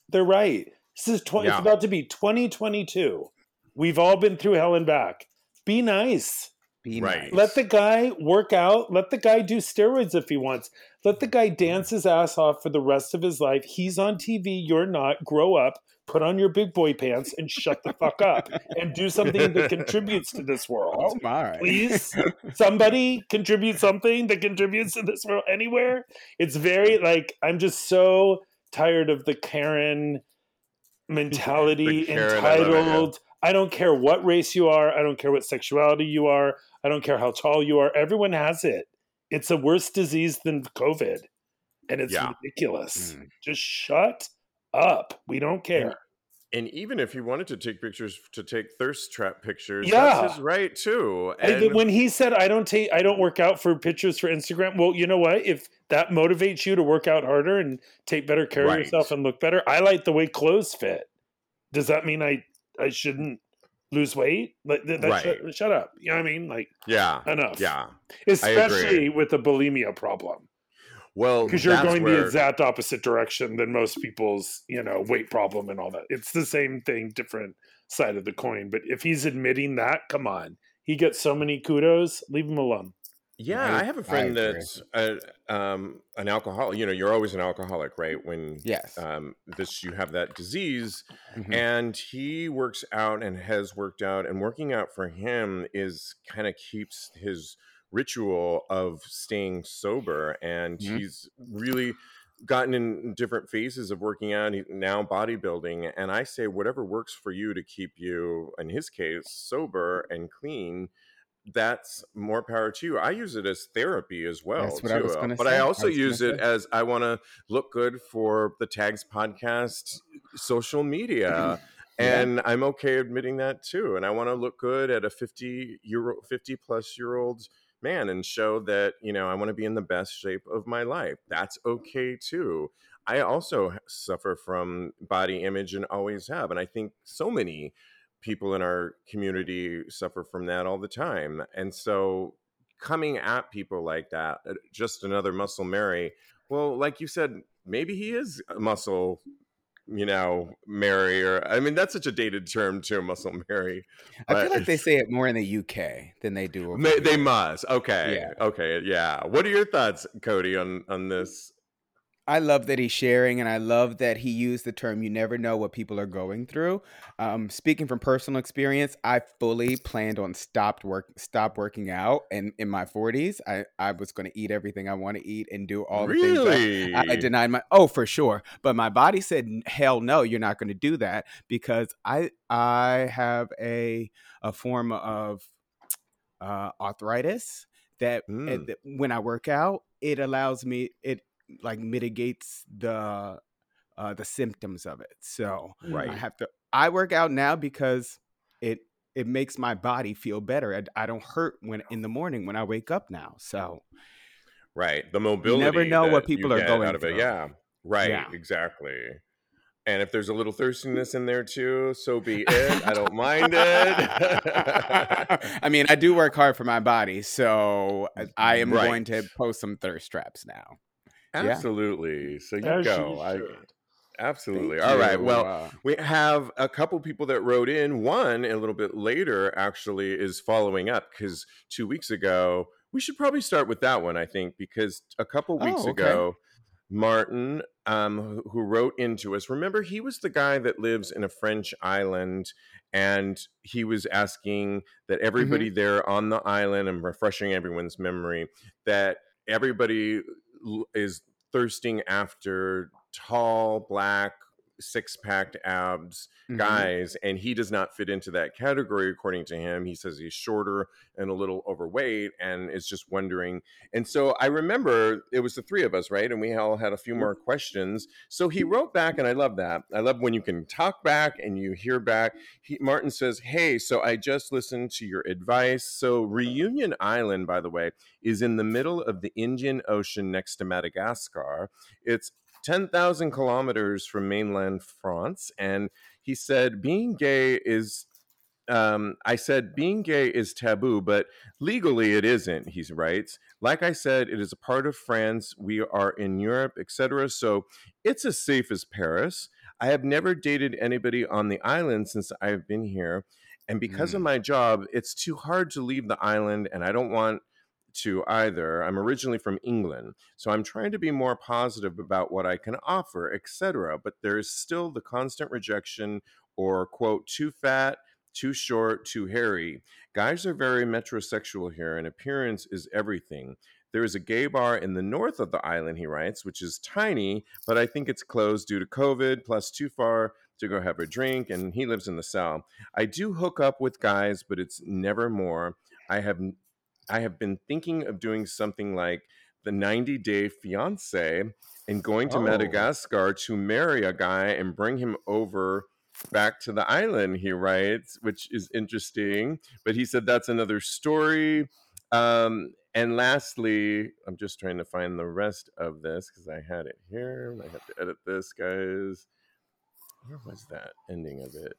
They're 0.09 0.25
right. 0.25 0.67
This 0.97 1.15
is 1.15 1.21
20 1.23 1.47
Yeah. 1.49 1.55
it's 1.55 1.61
about 1.61 1.81
to 1.83 1.89
be 1.89 2.03
2022 2.05 3.31
we've 3.75 3.99
all 3.99 4.17
been 4.17 4.37
through 4.37 4.55
hell 4.55 4.75
and 4.75 4.85
back. 4.87 5.29
Be 5.65 5.83
nice. 5.83 6.51
Be 6.83 7.01
Right. 7.01 7.25
nice. 7.25 7.33
let 7.33 7.55
the 7.55 7.63
guy 7.63 8.11
work 8.19 8.53
out. 8.53 8.93
Let 8.93 9.11
the 9.11 9.19
guy 9.19 9.41
do 9.43 9.59
steroids 9.59 10.15
if 10.17 10.29
he 10.29 10.37
wants 10.37 10.71
let 11.09 11.21
the 11.21 11.27
guy 11.27 11.49
dance 11.49 11.89
his 11.89 12.05
ass 12.05 12.37
off 12.37 12.63
for 12.63 12.69
the 12.69 12.81
rest 12.81 13.15
of 13.15 13.23
his 13.23 13.41
life. 13.41 13.65
He's 13.65 13.99
on 13.99 14.17
tv 14.17 14.63
you're 14.67 14.87
not. 14.87 15.25
Grow 15.25 15.55
up. 15.55 15.79
Put 16.07 16.23
on 16.23 16.39
your 16.39 16.49
big 16.49 16.73
boy 16.73 16.95
pants 16.95 17.35
and 17.37 17.51
shut 17.51 17.83
the 17.83 17.93
fuck 17.95 18.23
up 18.23 18.49
and 18.77 18.95
do 18.95 19.11
something 19.11 19.53
that 19.55 19.69
contributes 19.69 20.33
to 20.33 20.43
this 20.43 20.69
world. 20.69 20.97
Oh 20.99 21.19
my! 21.23 21.57
please. 21.59 22.15
Somebody 22.55 23.25
contribute 23.29 23.79
something 23.79 24.27
that 24.29 24.41
contributes 24.41 24.93
to 24.95 25.03
this 25.03 25.25
world 25.27 25.45
anywhere. 25.51 26.07
It's 26.39 26.57
very 26.57 26.99
like 26.99 27.35
i'm 27.43 27.59
just 27.59 27.89
so 27.89 28.41
tired 28.73 29.09
of 29.11 29.25
the 29.25 29.35
karen 29.35 30.21
mentality 31.09 32.01
The 32.01 32.07
Karen, 32.07 32.45
I 32.45 32.57
entitled 32.59 33.19
I 33.43 33.53
don't 33.53 33.71
care 33.71 33.95
what 33.95 34.25
race 34.25 34.57
you 34.57 34.69
are. 34.69 34.91
I 34.91 35.01
don't 35.01 35.17
care 35.17 35.31
what 35.31 35.45
sexuality 35.45 36.05
you 36.05 36.27
are. 36.27 36.57
I 36.83 36.89
don't 36.89 37.05
care 37.05 37.19
how 37.19 37.31
tall 37.31 37.63
you 37.63 37.79
are. 37.79 37.97
Everyone 37.97 38.33
has 38.33 38.65
it 38.65 38.89
it's 39.31 39.51
a 39.51 39.57
worse 39.57 39.91
disease 39.91 40.39
than 40.45 40.63
covid 40.77 41.21
and 41.89 42.01
it's 42.01 42.13
Yeah. 42.13 42.33
ridiculous 42.43 43.15
Mm. 43.15 43.29
just 43.43 43.61
shut 43.61 44.29
up 44.75 45.21
we 45.27 45.39
don't 45.39 45.63
care 45.65 45.95
and 46.55 46.67
even 46.69 46.99
if 46.99 47.13
he 47.13 47.21
wanted 47.21 47.47
to 47.49 47.59
take 47.59 47.79
pictures 47.83 48.19
to 48.33 48.43
take 48.43 48.69
thirst 48.79 49.13
trap 49.13 49.43
pictures, 49.43 49.87
Yeah. 49.87 50.23
that's 50.23 50.33
his 50.37 50.41
right 50.43 50.75
too. 50.75 51.35
I- 51.43 51.51
And 51.51 51.75
when 51.75 51.91
he 51.91 52.09
said 52.09 52.33
I 52.33 52.49
don't 52.49 52.67
take 52.67 52.91
I 52.91 53.03
don't 53.03 53.19
work 53.19 53.39
out 53.39 53.61
for 53.61 53.79
pictures 53.79 54.19
for 54.19 54.31
Instagram, 54.31 54.79
well, 54.79 54.95
you 54.95 55.07
know 55.07 55.19
what? 55.19 55.45
If 55.45 55.69
that 55.91 56.09
motivates 56.09 56.65
you 56.65 56.75
to 56.75 56.83
work 56.83 57.07
out 57.07 57.23
harder 57.23 57.59
and 57.59 57.79
take 58.07 58.27
better 58.27 58.47
care 58.47 58.65
Right. 58.65 58.79
of 58.81 58.87
yourself 58.87 59.11
and 59.11 59.23
look 59.23 59.41
better, 59.41 59.63
I 59.67 59.81
like 59.81 60.05
the 60.05 60.13
way 60.15 60.27
clothes 60.27 60.75
fit. 60.75 61.11
Does 61.75 61.87
that 61.89 62.07
mean 62.07 62.23
I 62.23 62.43
I 62.79 62.89
shouldn't 62.89 63.43
lose 63.93 64.15
weight? 64.17 64.55
Like 64.65 64.85
that, 64.85 65.01
that 65.03 65.11
Right. 65.11 65.23
shut, 65.23 65.55
shut 65.55 65.73
up. 65.73 65.93
You 66.01 66.11
know 66.11 66.17
what 66.19 66.27
I 66.27 66.31
mean? 66.31 66.49
Like 66.49 66.69
yeah, 66.87 67.21
enough. 67.27 67.59
yeah. 67.61 67.87
Especially 68.27 69.09
with 69.09 69.31
the 69.31 69.39
bulimia 69.39 69.95
problem. 69.95 70.49
Well, 71.15 71.47
Because 71.47 71.65
you're 71.65 71.83
going 71.83 72.05
where- 72.05 72.17
the 72.21 72.25
exact 72.27 72.61
opposite 72.61 73.03
direction 73.03 73.57
than 73.57 73.73
most 73.73 74.01
people's, 74.01 74.63
you 74.69 74.83
know, 74.83 75.05
weight 75.09 75.31
problem 75.31 75.69
and 75.69 75.81
all 75.81 75.91
that. 75.91 76.05
It's 76.11 76.31
the 76.33 76.47
same 76.47 76.81
thing, 76.83 77.11
different 77.15 77.57
side 77.89 78.17
of 78.17 78.25
the 78.25 78.33
coin. 78.33 78.71
But 78.71 78.83
if 78.85 79.03
he's 79.03 79.25
admitting 79.25 79.77
that, 79.77 80.03
come 80.11 80.27
on. 80.29 80.59
He 80.85 80.95
gets 80.97 81.21
so 81.21 81.35
many 81.35 81.61
kudos, 81.61 82.23
leave 82.31 82.47
him 82.47 82.57
alone. 82.59 82.93
Yeah, 83.41 83.61
I- 83.61 83.81
I 83.81 83.85
have 83.85 83.99
a 83.99 84.03
friend 84.03 84.37
that's 84.37 84.83
a, 84.95 85.21
um, 85.49 86.03
an 86.17 86.27
alcoholic. 86.29 86.77
You 86.77 86.87
know, 86.87 86.93
you're 86.93 87.13
always 87.13 87.35
an 87.35 87.41
alcoholic, 87.41 87.97
right? 87.97 88.23
When 88.25 88.65
Yes. 88.65 88.97
um, 88.97 89.37
this 89.47 89.85
you 89.85 89.93
have 89.93 90.11
that 90.13 90.35
disease, 90.35 91.05
Mhm. 91.37 91.53
and 91.53 91.97
he 91.97 92.49
works 92.49 92.85
out 92.91 93.23
and 93.23 93.39
has 93.39 93.77
worked 93.77 94.03
out, 94.03 94.27
and 94.27 94.41
working 94.41 94.73
out 94.73 94.93
for 94.93 95.09
him 95.09 95.67
is 95.73 96.17
kind 96.27 96.49
of 96.49 96.57
keeps 96.57 97.13
his 97.15 97.57
ritual 97.93 98.67
of 98.69 99.03
staying 99.03 99.63
sober, 99.65 100.37
and 100.43 100.81
Mhm. 100.81 100.99
he's 100.99 101.29
really 101.39 101.93
gotten 102.45 102.75
in 102.75 103.15
different 103.15 103.49
phases 103.49 103.91
of 103.93 104.01
working 104.01 104.33
out 104.33 104.53
now 104.69 105.03
bodybuilding 105.03 105.93
and 105.97 106.13
i 106.13 106.23
say 106.23 106.47
whatever 106.47 106.85
works 106.85 107.13
for 107.13 107.33
you 107.33 107.53
to 107.53 107.65
keep 107.65 107.99
you 107.99 108.53
in 108.59 108.69
his 108.69 108.89
case 108.89 109.29
sober 109.29 110.07
and 110.09 110.31
clean 110.31 110.89
that's 111.55 112.05
more 112.15 112.43
power 112.43 112.71
to 112.71 112.87
you. 112.87 112.99
I 112.99 113.11
use 113.11 113.37
it 113.37 113.47
as 113.47 113.69
therapy 113.75 114.25
as 114.25 114.45
well. 114.45 114.67
I 114.67 114.99
too, 114.99 115.03
was 115.03 115.17
uh, 115.17 115.35
but. 115.37 115.47
I 115.47 115.57
I 115.57 115.61
also 115.61 115.83
gonna 115.83 115.95
use 115.95 116.23
it 116.23 116.39
say. 116.39 116.43
as 116.43 116.67
I 116.73 116.83
want 116.83 117.03
to 117.05 117.21
look 117.49 117.73
good 117.73 118.01
for 118.01 118.55
the 118.61 118.67
Tags 118.67 119.05
podcast 119.05 120.01
social 120.37 120.83
media. 120.83 121.61
Yeah. 122.01 122.21
And 122.21 122.41
I'm 122.45 122.63
okay 122.63 122.99
admitting 122.99 123.39
that 123.39 123.65
too. 123.65 123.97
And 123.97 124.07
I 124.07 124.11
want 124.11 124.29
to 124.29 124.35
look 124.35 124.57
good 124.57 124.89
at 124.89 125.05
a 125.05 125.11
50 125.11 125.81
year 125.83 126.15
50 126.29 126.55
plus 126.55 126.97
year 126.97 127.17
old 127.17 127.49
man 127.83 128.09
and 128.09 128.25
show 128.25 128.61
that, 128.61 128.95
you 129.03 129.13
know, 129.13 129.29
I 129.29 129.35
want 129.35 129.49
to 129.49 129.53
be 129.53 129.65
in 129.65 129.75
the 129.75 129.83
best 129.83 130.17
shape 130.17 130.43
of 130.47 130.65
my 130.65 130.85
life. 130.85 131.17
That's 131.29 131.59
okay 131.67 132.17
too. 132.17 132.71
I 133.05 133.19
also 133.21 133.73
suffer 133.89 134.37
from 134.37 134.93
body 135.01 135.43
image 135.43 135.75
and 135.75 135.87
always 135.87 136.29
have. 136.29 136.53
And 136.53 136.61
I 136.61 136.67
think 136.67 136.93
so 137.03 137.33
many 137.33 137.73
people 138.21 138.55
in 138.55 138.63
our 138.63 138.95
community 139.09 139.83
suffer 139.89 140.25
from 140.25 140.47
that 140.47 140.67
all 140.67 140.79
the 140.79 140.89
time. 140.89 141.43
And 141.55 141.75
so 141.75 142.35
coming 142.81 143.19
at 143.19 143.51
people 143.51 143.85
like 143.85 144.11
that, 144.11 144.39
uh, 144.49 144.55
just 144.73 145.05
another 145.05 145.33
muscle 145.33 145.65
Mary, 145.65 146.13
well, 146.49 146.77
like 146.77 147.01
you 147.01 147.07
said, 147.07 147.43
maybe 147.67 147.95
he 147.95 148.13
is 148.13 148.43
a 148.49 148.59
muscle, 148.59 149.21
you 149.87 150.07
know, 150.07 150.51
Mary, 150.67 151.23
or 151.23 151.47
I 151.47 151.61
mean, 151.61 151.75
that's 151.75 151.93
such 151.93 152.07
a 152.07 152.13
dated 152.13 152.51
term 152.51 152.81
too, 152.81 153.03
muscle 153.03 153.33
Mary. 153.49 153.85
I 154.27 154.43
feel 154.43 154.51
like 154.51 154.67
they 154.67 154.77
say 154.77 154.97
it 154.97 155.11
more 155.11 155.29
in 155.29 155.35
the 155.35 155.59
UK 155.59 156.21
than 156.23 156.35
they 156.35 156.47
do. 156.47 156.77
They 157.03 157.17
must. 157.17 157.65
Okay. 157.69 158.19
Yeah. 158.21 158.45
Okay. 158.45 158.81
Yeah. 158.85 159.27
What 159.27 159.47
are 159.47 159.51
your 159.51 159.67
thoughts, 159.67 160.07
Cody, 160.23 160.57
on 160.57 160.85
on 160.89 161.09
this? 161.09 161.53
I 162.29 162.39
love 162.41 162.67
that 162.67 162.79
he's 162.79 162.93
sharing, 162.93 163.41
and 163.41 163.49
I 163.49 163.57
love 163.57 163.99
that 163.99 164.19
he 164.19 164.31
used 164.31 164.65
the 164.67 164.73
term 164.73 165.03
"you 165.03 165.11
never 165.11 165.39
know 165.39 165.57
what 165.57 165.73
people 165.73 165.99
are 165.99 166.07
going 166.07 166.47
through." 166.47 166.83
Um, 167.19 167.49
speaking 167.51 167.87
from 167.89 167.99
personal 167.99 168.39
experience, 168.39 168.97
I 169.03 169.21
fully 169.41 169.77
planned 169.79 170.19
on 170.19 170.35
stopped 170.35 170.85
work, 170.85 171.13
stop 171.17 171.57
working 171.59 171.91
out, 171.91 172.23
and 172.31 172.53
in 172.59 172.69
my 172.69 172.85
forties, 172.85 173.41
I 173.47 173.65
I 173.79 173.93
was 173.93 174.13
going 174.13 174.31
to 174.31 174.39
eat 174.39 174.51
everything 174.51 174.89
I 174.89 174.95
want 174.95 175.17
to 175.17 175.27
eat 175.27 175.49
and 175.51 175.67
do 175.67 175.83
all 175.85 176.07
the 176.07 176.15
things. 176.15 176.45
I, 176.47 176.61
I 177.11 177.17
denied 177.17 177.51
my 177.51 177.63
oh 177.71 177.87
for 177.89 178.07
sure, 178.07 178.43
but 178.63 178.77
my 178.77 178.91
body 178.91 179.21
said 179.23 179.49
hell 179.67 180.01
no, 180.01 180.23
you're 180.23 180.39
not 180.41 180.59
going 180.59 180.69
to 180.69 180.75
do 180.75 180.97
that 180.99 181.27
because 181.49 181.89
I 182.05 182.31
I 182.51 183.09
have 183.13 183.49
a 183.61 184.11
a 184.43 184.53
form 184.53 184.93
of 184.93 185.43
uh, 186.41 186.71
arthritis 186.81 187.67
that, 188.01 188.25
Mm. 188.29 188.67
that 188.67 188.79
when 188.85 189.11
I 189.13 189.19
work 189.19 189.49
out, 189.49 189.83
it 190.01 190.19
allows 190.21 190.65
me 190.65 190.91
it 191.03 191.23
like 191.63 191.79
mitigates 191.79 192.65
the 192.77 193.39
uh, 193.97 194.15
the 194.15 194.25
symptoms 194.25 194.87
of 194.87 195.01
it. 195.01 195.15
So 195.21 195.73
Right. 195.89 196.11
I 196.11 196.15
have 196.15 196.37
to 196.39 196.49
I 196.73 196.89
work 196.91 197.13
out 197.13 197.31
now 197.33 197.57
because 197.57 198.19
it 198.61 198.81
it 199.15 199.27
makes 199.27 199.59
my 199.59 199.75
body 199.75 200.15
feel 200.15 200.41
better. 200.41 200.75
I, 200.75 201.03
I 201.03 201.07
don't 201.07 201.23
hurt 201.23 201.55
when 201.61 201.83
in 201.91 202.03
the 202.03 202.09
morning 202.09 202.47
when 202.47 202.57
I 202.57 202.65
wake 202.65 202.91
up 202.91 203.11
now. 203.11 203.35
So 203.39 203.83
Right. 204.75 205.11
The 205.13 205.19
mobility. 205.21 205.59
You 205.59 205.65
never 205.65 205.85
know 205.85 206.07
what 206.07 206.27
people 206.27 206.53
are 206.53 206.65
going 206.65 206.87
out 206.89 206.95
of 206.95 207.03
it. 207.03 207.09
through. 207.09 207.19
Yeah. 207.19 207.49
Right. 207.83 208.11
Yeah. 208.11 208.27
Exactly. 208.33 208.97
And 209.87 210.03
if 210.03 210.13
there's 210.13 210.29
a 210.29 210.35
little 210.35 210.53
thirstiness 210.53 211.15
in 211.15 211.25
there 211.25 211.43
too, 211.43 211.95
so 211.95 212.21
be 212.21 212.45
it. 212.47 212.87
I 212.87 212.93
don't 212.93 213.15
mind 213.15 213.55
it. 213.55 213.59
I 215.63 215.69
mean, 215.71 215.87
I 215.89 215.95
do 215.95 216.15
work 216.15 216.35
hard 216.35 216.57
for 216.59 216.65
my 216.65 216.79
body, 216.79 217.23
so 217.23 218.09
I- 218.17 218.27
I 218.37 218.57
am 218.61 218.71
Right. 218.73 218.87
going 218.87 219.05
to 219.05 219.23
post 219.37 219.61
some 219.61 219.77
thirst 219.79 220.11
traps 220.11 220.45
now. 220.47 220.77
Yeah. 221.45 221.53
Absolutely. 221.53 222.39
So 222.41 222.57
you 222.57 222.65
As 222.67 222.85
go. 222.85 223.15
you 223.15 223.21
I, 223.21 223.41
absolutely. 224.19 224.79
Thank 224.79 224.91
All 224.91 224.99
right. 224.99 225.19
you. 225.19 225.25
Well, 225.25 225.47
Uh, 225.47 225.71
we 225.85 225.95
have 225.99 226.51
a 226.57 226.69
couple 226.69 226.99
people 227.01 227.27
that 227.27 227.41
wrote 227.41 227.69
in. 227.69 228.03
One 228.03 228.45
a 228.45 228.57
little 228.57 228.75
bit 228.75 228.97
later 228.97 229.57
actually 229.57 230.13
is 230.13 230.41
following 230.41 230.89
up 230.89 231.11
because 231.11 231.47
two 231.71 231.87
weeks 231.87 232.11
ago 232.11 232.67
we 232.93 233.01
should 233.01 233.17
probably 233.19 233.41
start 233.43 233.69
with 233.69 233.81
that 233.81 234.03
one. 234.03 234.17
I 234.17 234.25
think 234.27 234.55
because 234.59 235.03
a 235.19 235.25
couple 235.25 235.59
weeks 235.59 235.83
Oh, 235.85 235.91
okay. 235.91 236.03
ago, 236.05 236.35
Martin, 236.91 237.61
um, 237.85 238.19
who- 238.19 238.51
who 238.51 238.61
wrote 238.63 238.95
into 238.99 239.37
us. 239.37 239.51
Remember, 239.51 239.83
he 239.83 240.01
was 240.01 240.19
the 240.21 240.31
guy 240.31 240.59
that 240.59 240.79
lives 240.79 241.11
in 241.11 241.23
a 241.23 241.29
French 241.29 241.75
island, 241.83 242.51
and 242.95 243.39
he 243.63 243.85
was 243.85 244.07
asking 244.07 244.83
that 245.07 245.21
everybody 245.21 245.69
there 245.69 246.09
on 246.09 246.31
the 246.31 246.41
island 246.47 246.89
and 246.89 247.03
refreshing 247.05 247.53
everyone's 247.53 247.99
memory 247.99 248.49
that 248.87 249.19
everybody 249.47 250.23
is 250.95 251.21
thirsting 251.53 252.03
after 252.07 252.91
tall, 253.13 253.81
black, 253.81 254.33
six 254.81 255.17
packed 255.17 255.57
abs 255.65 256.29
Mhm. 256.49 256.59
guys, 256.59 257.17
and 257.23 257.39
he 257.39 257.53
does 257.55 257.71
not 257.71 257.95
fit 257.97 258.09
into 258.09 258.31
that 258.31 258.57
category 258.57 259.11
according 259.11 259.45
to 259.47 259.57
him. 259.57 259.85
He 259.85 259.95
says 259.95 260.19
he's 260.19 260.33
shorter 260.33 260.89
and 261.17 261.29
a 261.31 261.35
little 261.35 261.63
overweight, 261.67 262.33
and 262.41 262.71
is 262.71 262.87
just 262.87 263.11
wondering. 263.11 263.61
And 263.93 264.07
so 264.07 264.31
I 264.41 264.47
remember 264.47 265.25
it 265.33 265.41
was 265.41 265.55
the 265.55 265.63
three 265.63 265.83
of 265.83 265.95
us, 265.95 266.11
right? 266.11 266.31
And 266.31 266.41
we 266.41 266.55
all 266.55 266.77
had 266.77 266.93
a 266.93 266.97
few 266.97 267.15
more 267.15 267.35
questions. 267.35 268.09
So 268.29 268.49
he 268.49 268.65
wrote 268.65 268.95
back, 268.95 269.19
and 269.19 269.27
I 269.27 269.33
love 269.33 269.57
that. 269.57 269.83
I 269.93 270.01
love 270.01 270.21
when 270.21 270.33
you 270.33 270.41
can 270.43 270.65
talk 270.67 271.03
back 271.05 271.39
and 271.39 271.59
you 271.59 271.73
hear 271.73 272.01
back. 272.01 272.35
He, 272.63 272.79
Martin 272.81 273.11
says, 273.11 273.41
"Hey, 273.41 273.79
so 273.79 274.01
I 274.03 274.17
just 274.17 274.53
listened 274.53 274.91
to 274.93 275.07
your 275.07 275.23
advice. 275.27 275.85
So 275.85 276.23
Reunion 276.23 276.95
Island, 277.01 277.47
by 277.47 277.61
the 277.61 277.71
way, 277.71 277.91
is 278.23 278.43
in 278.43 278.57
the 278.57 278.65
middle 278.65 279.03
of 279.03 279.21
the 279.21 279.33
Indian 279.37 279.83
Ocean 279.89 280.31
next 280.31 280.57
to 280.57 280.65
Madagascar. 280.65 281.71
It's 282.05 282.33
10,000 282.65 283.31
kilometers 283.31 284.07
from 284.07 284.29
mainland 284.29 284.83
France. 284.83 285.51
And 285.59 285.91
he 286.23 286.35
said, 286.35 286.83
being 286.83 287.15
gay 287.17 287.55
is, 287.65 288.07
um, 288.69 289.15
I 289.25 289.37
said, 289.37 289.75
being 289.75 290.03
gay 290.03 290.29
is 290.29 290.53
taboo, 290.53 291.01
but 291.01 291.27
legally 291.59 292.15
it 292.15 292.25
isn't, 292.25 292.69
he 292.71 292.85
writes. 292.93 293.39
Like 293.63 293.83
I 293.83 293.93
said, 293.93 294.29
it 294.29 294.41
is 294.41 294.53
a 294.53 294.57
part 294.57 294.87
of 294.87 294.95
France. 294.95 295.55
We 295.59 295.81
are 295.81 296.11
in 296.11 296.39
Europe, 296.39 296.75
etc. 296.79 297.31
So 297.31 297.65
it's 298.05 298.27
as 298.27 298.39
safe 298.45 298.71
as 298.71 298.85
Paris. 298.85 299.49
I 299.81 299.87
have 299.87 300.05
never 300.05 300.35
dated 300.35 300.77
anybody 300.81 301.25
on 301.25 301.49
the 301.49 301.61
island 301.63 302.09
since 302.09 302.31
I've 302.43 302.67
been 302.69 302.85
here. 302.85 303.25
And 303.69 303.81
because 303.81 304.13
of 304.15 304.21
Mm. 304.21 304.25
my 304.25 304.39
job, 304.39 304.85
it's 304.93 305.15
too 305.15 305.37
hard 305.37 305.71
to 305.73 305.83
leave 305.83 306.09
the 306.09 306.19
island, 306.23 306.69
and 306.73 306.83
I 306.85 306.93
don't 306.93 307.11
want 307.11 307.43
to 308.03 308.25
either. 308.27 308.83
I'm 308.83 308.99
originally 308.99 309.39
from 309.39 309.59
England, 309.63 310.15
so 310.37 310.51
I'm 310.51 310.63
trying 310.63 310.93
to 310.93 310.99
be 310.99 311.11
more 311.11 311.37
positive 311.37 311.99
about 311.99 312.33
what 312.33 312.47
I 312.47 312.57
can 312.57 312.77
offer, 312.87 313.33
etc. 313.33 313.99
But 313.99 314.15
there 314.23 314.39
is 314.39 314.51
still 314.51 314.91
the 314.91 315.01
constant 315.01 315.51
rejection 315.51 316.23
or 316.57 316.87
quote 316.87 317.27
too 317.27 317.51
fat, 317.51 317.99
too 318.35 318.53
short, 318.53 319.05
too 319.05 319.27
hairy. 319.27 319.83
Guys 320.15 320.47
are 320.47 320.55
very 320.55 320.85
metrosexual 320.85 321.73
here, 321.75 321.97
and 321.97 322.07
appearance 322.07 322.67
is 322.71 322.89
everything. 322.93 323.57
There 323.93 324.05
is 324.05 324.15
a 324.15 324.21
gay 324.21 324.47
bar 324.47 324.77
in 324.77 324.95
the 324.95 325.03
north 325.03 325.41
of 325.41 325.51
the 325.51 325.65
island, 325.67 325.99
he 325.99 326.07
writes, 326.07 326.45
which 326.45 326.61
is 326.61 326.79
tiny, 326.79 327.45
but 327.67 327.79
I 327.79 327.87
think 327.87 328.09
it's 328.09 328.23
closed 328.23 328.69
due 328.69 328.79
to 328.79 328.87
COVID, 328.87 329.45
plus 329.45 329.71
too 329.71 329.89
far 329.89 330.35
to 330.61 330.69
go 330.69 330.81
have 330.81 330.99
a 330.99 331.07
drink, 331.07 331.51
and 331.51 331.73
he 331.73 331.87
lives 331.87 332.09
in 332.09 332.17
the 332.17 332.23
south. 332.23 332.63
I 332.95 333.07
do 333.07 333.35
hook 333.35 333.61
up 333.61 333.81
with 333.81 334.01
guys, 334.01 334.43
but 334.43 334.59
it's 334.59 334.83
never 334.85 335.31
more. 335.31 335.77
I 336.11 336.21
have 336.21 336.39
I 337.11 337.21
have 337.21 337.39
been 337.39 337.59
thinking 337.69 338.07
of 338.07 338.21
doing 338.21 338.47
something 338.47 338.95
like 338.95 339.23
the 339.65 339.73
90 339.73 340.19
Day 340.19 340.49
Fiance 340.49 341.45
and 341.89 342.05
going 342.05 342.29
to 342.31 342.39
Oh. 342.39 342.43
Madagascar 342.43 343.33
to 343.33 343.57
marry 343.57 344.05
a 344.05 344.13
guy 344.13 344.49
and 344.49 344.77
bring 344.77 344.99
him 344.99 345.17
over 345.27 345.85
back 346.33 346.61
to 346.61 346.73
the 346.73 346.89
island, 346.91 347.37
he 347.39 347.53
writes, 347.53 348.19
which 348.23 348.49
is 348.53 348.69
interesting. 348.75 349.59
But 349.85 349.95
he 349.95 350.05
said 350.05 350.27
that's 350.27 350.49
another 350.49 350.81
story. 350.81 351.69
Um, 352.13 352.75
and 352.95 353.17
lastly, 353.17 354.11
I'm 354.27 354.37
just 354.37 354.59
trying 354.59 354.79
to 354.79 354.85
find 354.85 355.19
the 355.19 355.27
rest 355.27 355.71
of 355.77 356.03
this 356.03 356.31
because 356.31 356.49
I 356.49 356.61
had 356.67 356.87
it 356.87 356.99
here. 357.11 357.57
I 357.63 357.69
have 357.71 357.87
to 357.87 357.95
edit 358.01 358.17
this, 358.27 358.53
guys. 358.53 359.27
Where 360.27 360.41
was 360.45 360.67
that 360.71 360.91
ending 361.11 361.43
of 361.43 361.55
it? 361.55 361.77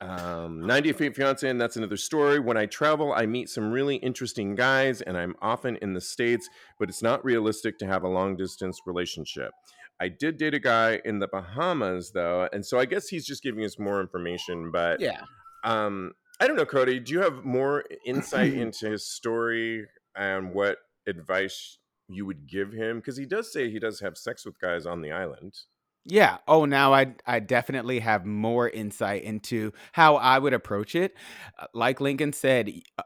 Um, 0.00 0.66
90 0.66 0.92
Feet 0.94 1.14
Fiance, 1.16 1.46
and 1.48 1.60
that's 1.60 1.76
another 1.76 1.96
story. 1.98 2.38
When 2.40 2.56
I 2.56 2.64
travel, 2.66 3.12
I 3.12 3.26
meet 3.26 3.50
some 3.50 3.70
really 3.70 3.96
interesting 3.96 4.54
guys, 4.54 5.02
and 5.02 5.16
I'm 5.16 5.34
often 5.42 5.76
in 5.82 5.92
the 5.92 6.00
States, 6.00 6.48
but 6.78 6.88
it's 6.88 7.02
not 7.02 7.22
realistic 7.24 7.78
to 7.78 7.86
have 7.86 8.02
a 8.02 8.08
long 8.08 8.34
distance 8.36 8.80
relationship. 8.86 9.52
I 10.00 10.08
did 10.08 10.38
date 10.38 10.54
a 10.54 10.58
guy 10.58 11.02
in 11.04 11.18
the 11.18 11.28
Bahamas, 11.28 12.12
though, 12.12 12.48
and 12.52 12.64
so 12.64 12.78
I 12.78 12.86
guess 12.86 13.08
he's 13.08 13.26
just 13.26 13.42
giving 13.42 13.62
us 13.64 13.78
more 13.78 14.00
information. 14.00 14.70
But 14.70 15.00
Yeah. 15.00 15.20
um, 15.64 16.12
I 16.40 16.46
don't 16.46 16.56
know, 16.56 16.64
Cody. 16.64 16.98
Do 17.00 17.12
you 17.12 17.20
have 17.20 17.44
more 17.44 17.84
insight 18.06 18.54
into 18.54 18.90
his 18.90 19.06
story 19.06 19.86
and 20.16 20.54
what 20.54 20.78
advice 21.06 21.76
you 22.08 22.24
would 22.24 22.46
give 22.48 22.72
him? 22.72 22.96
Because 23.00 23.18
he 23.18 23.26
does 23.26 23.52
say 23.52 23.70
he 23.70 23.78
does 23.78 24.00
have 24.00 24.16
sex 24.16 24.46
with 24.46 24.58
guys 24.58 24.86
on 24.86 25.02
the 25.02 25.12
island. 25.12 25.54
Yeah. 26.04 26.38
Oh, 26.48 26.64
now 26.64 26.94
I 26.94 27.14
I 27.26 27.40
definitely 27.40 28.00
have 28.00 28.24
more 28.24 28.68
insight 28.68 29.22
into 29.22 29.72
how 29.92 30.16
I 30.16 30.38
would 30.38 30.54
approach 30.54 30.94
it. 30.94 31.14
Uh, 31.58 31.66
Like 31.74 32.00
Lincoln 32.00 32.32
said, 32.32 32.70
uh, 32.98 33.02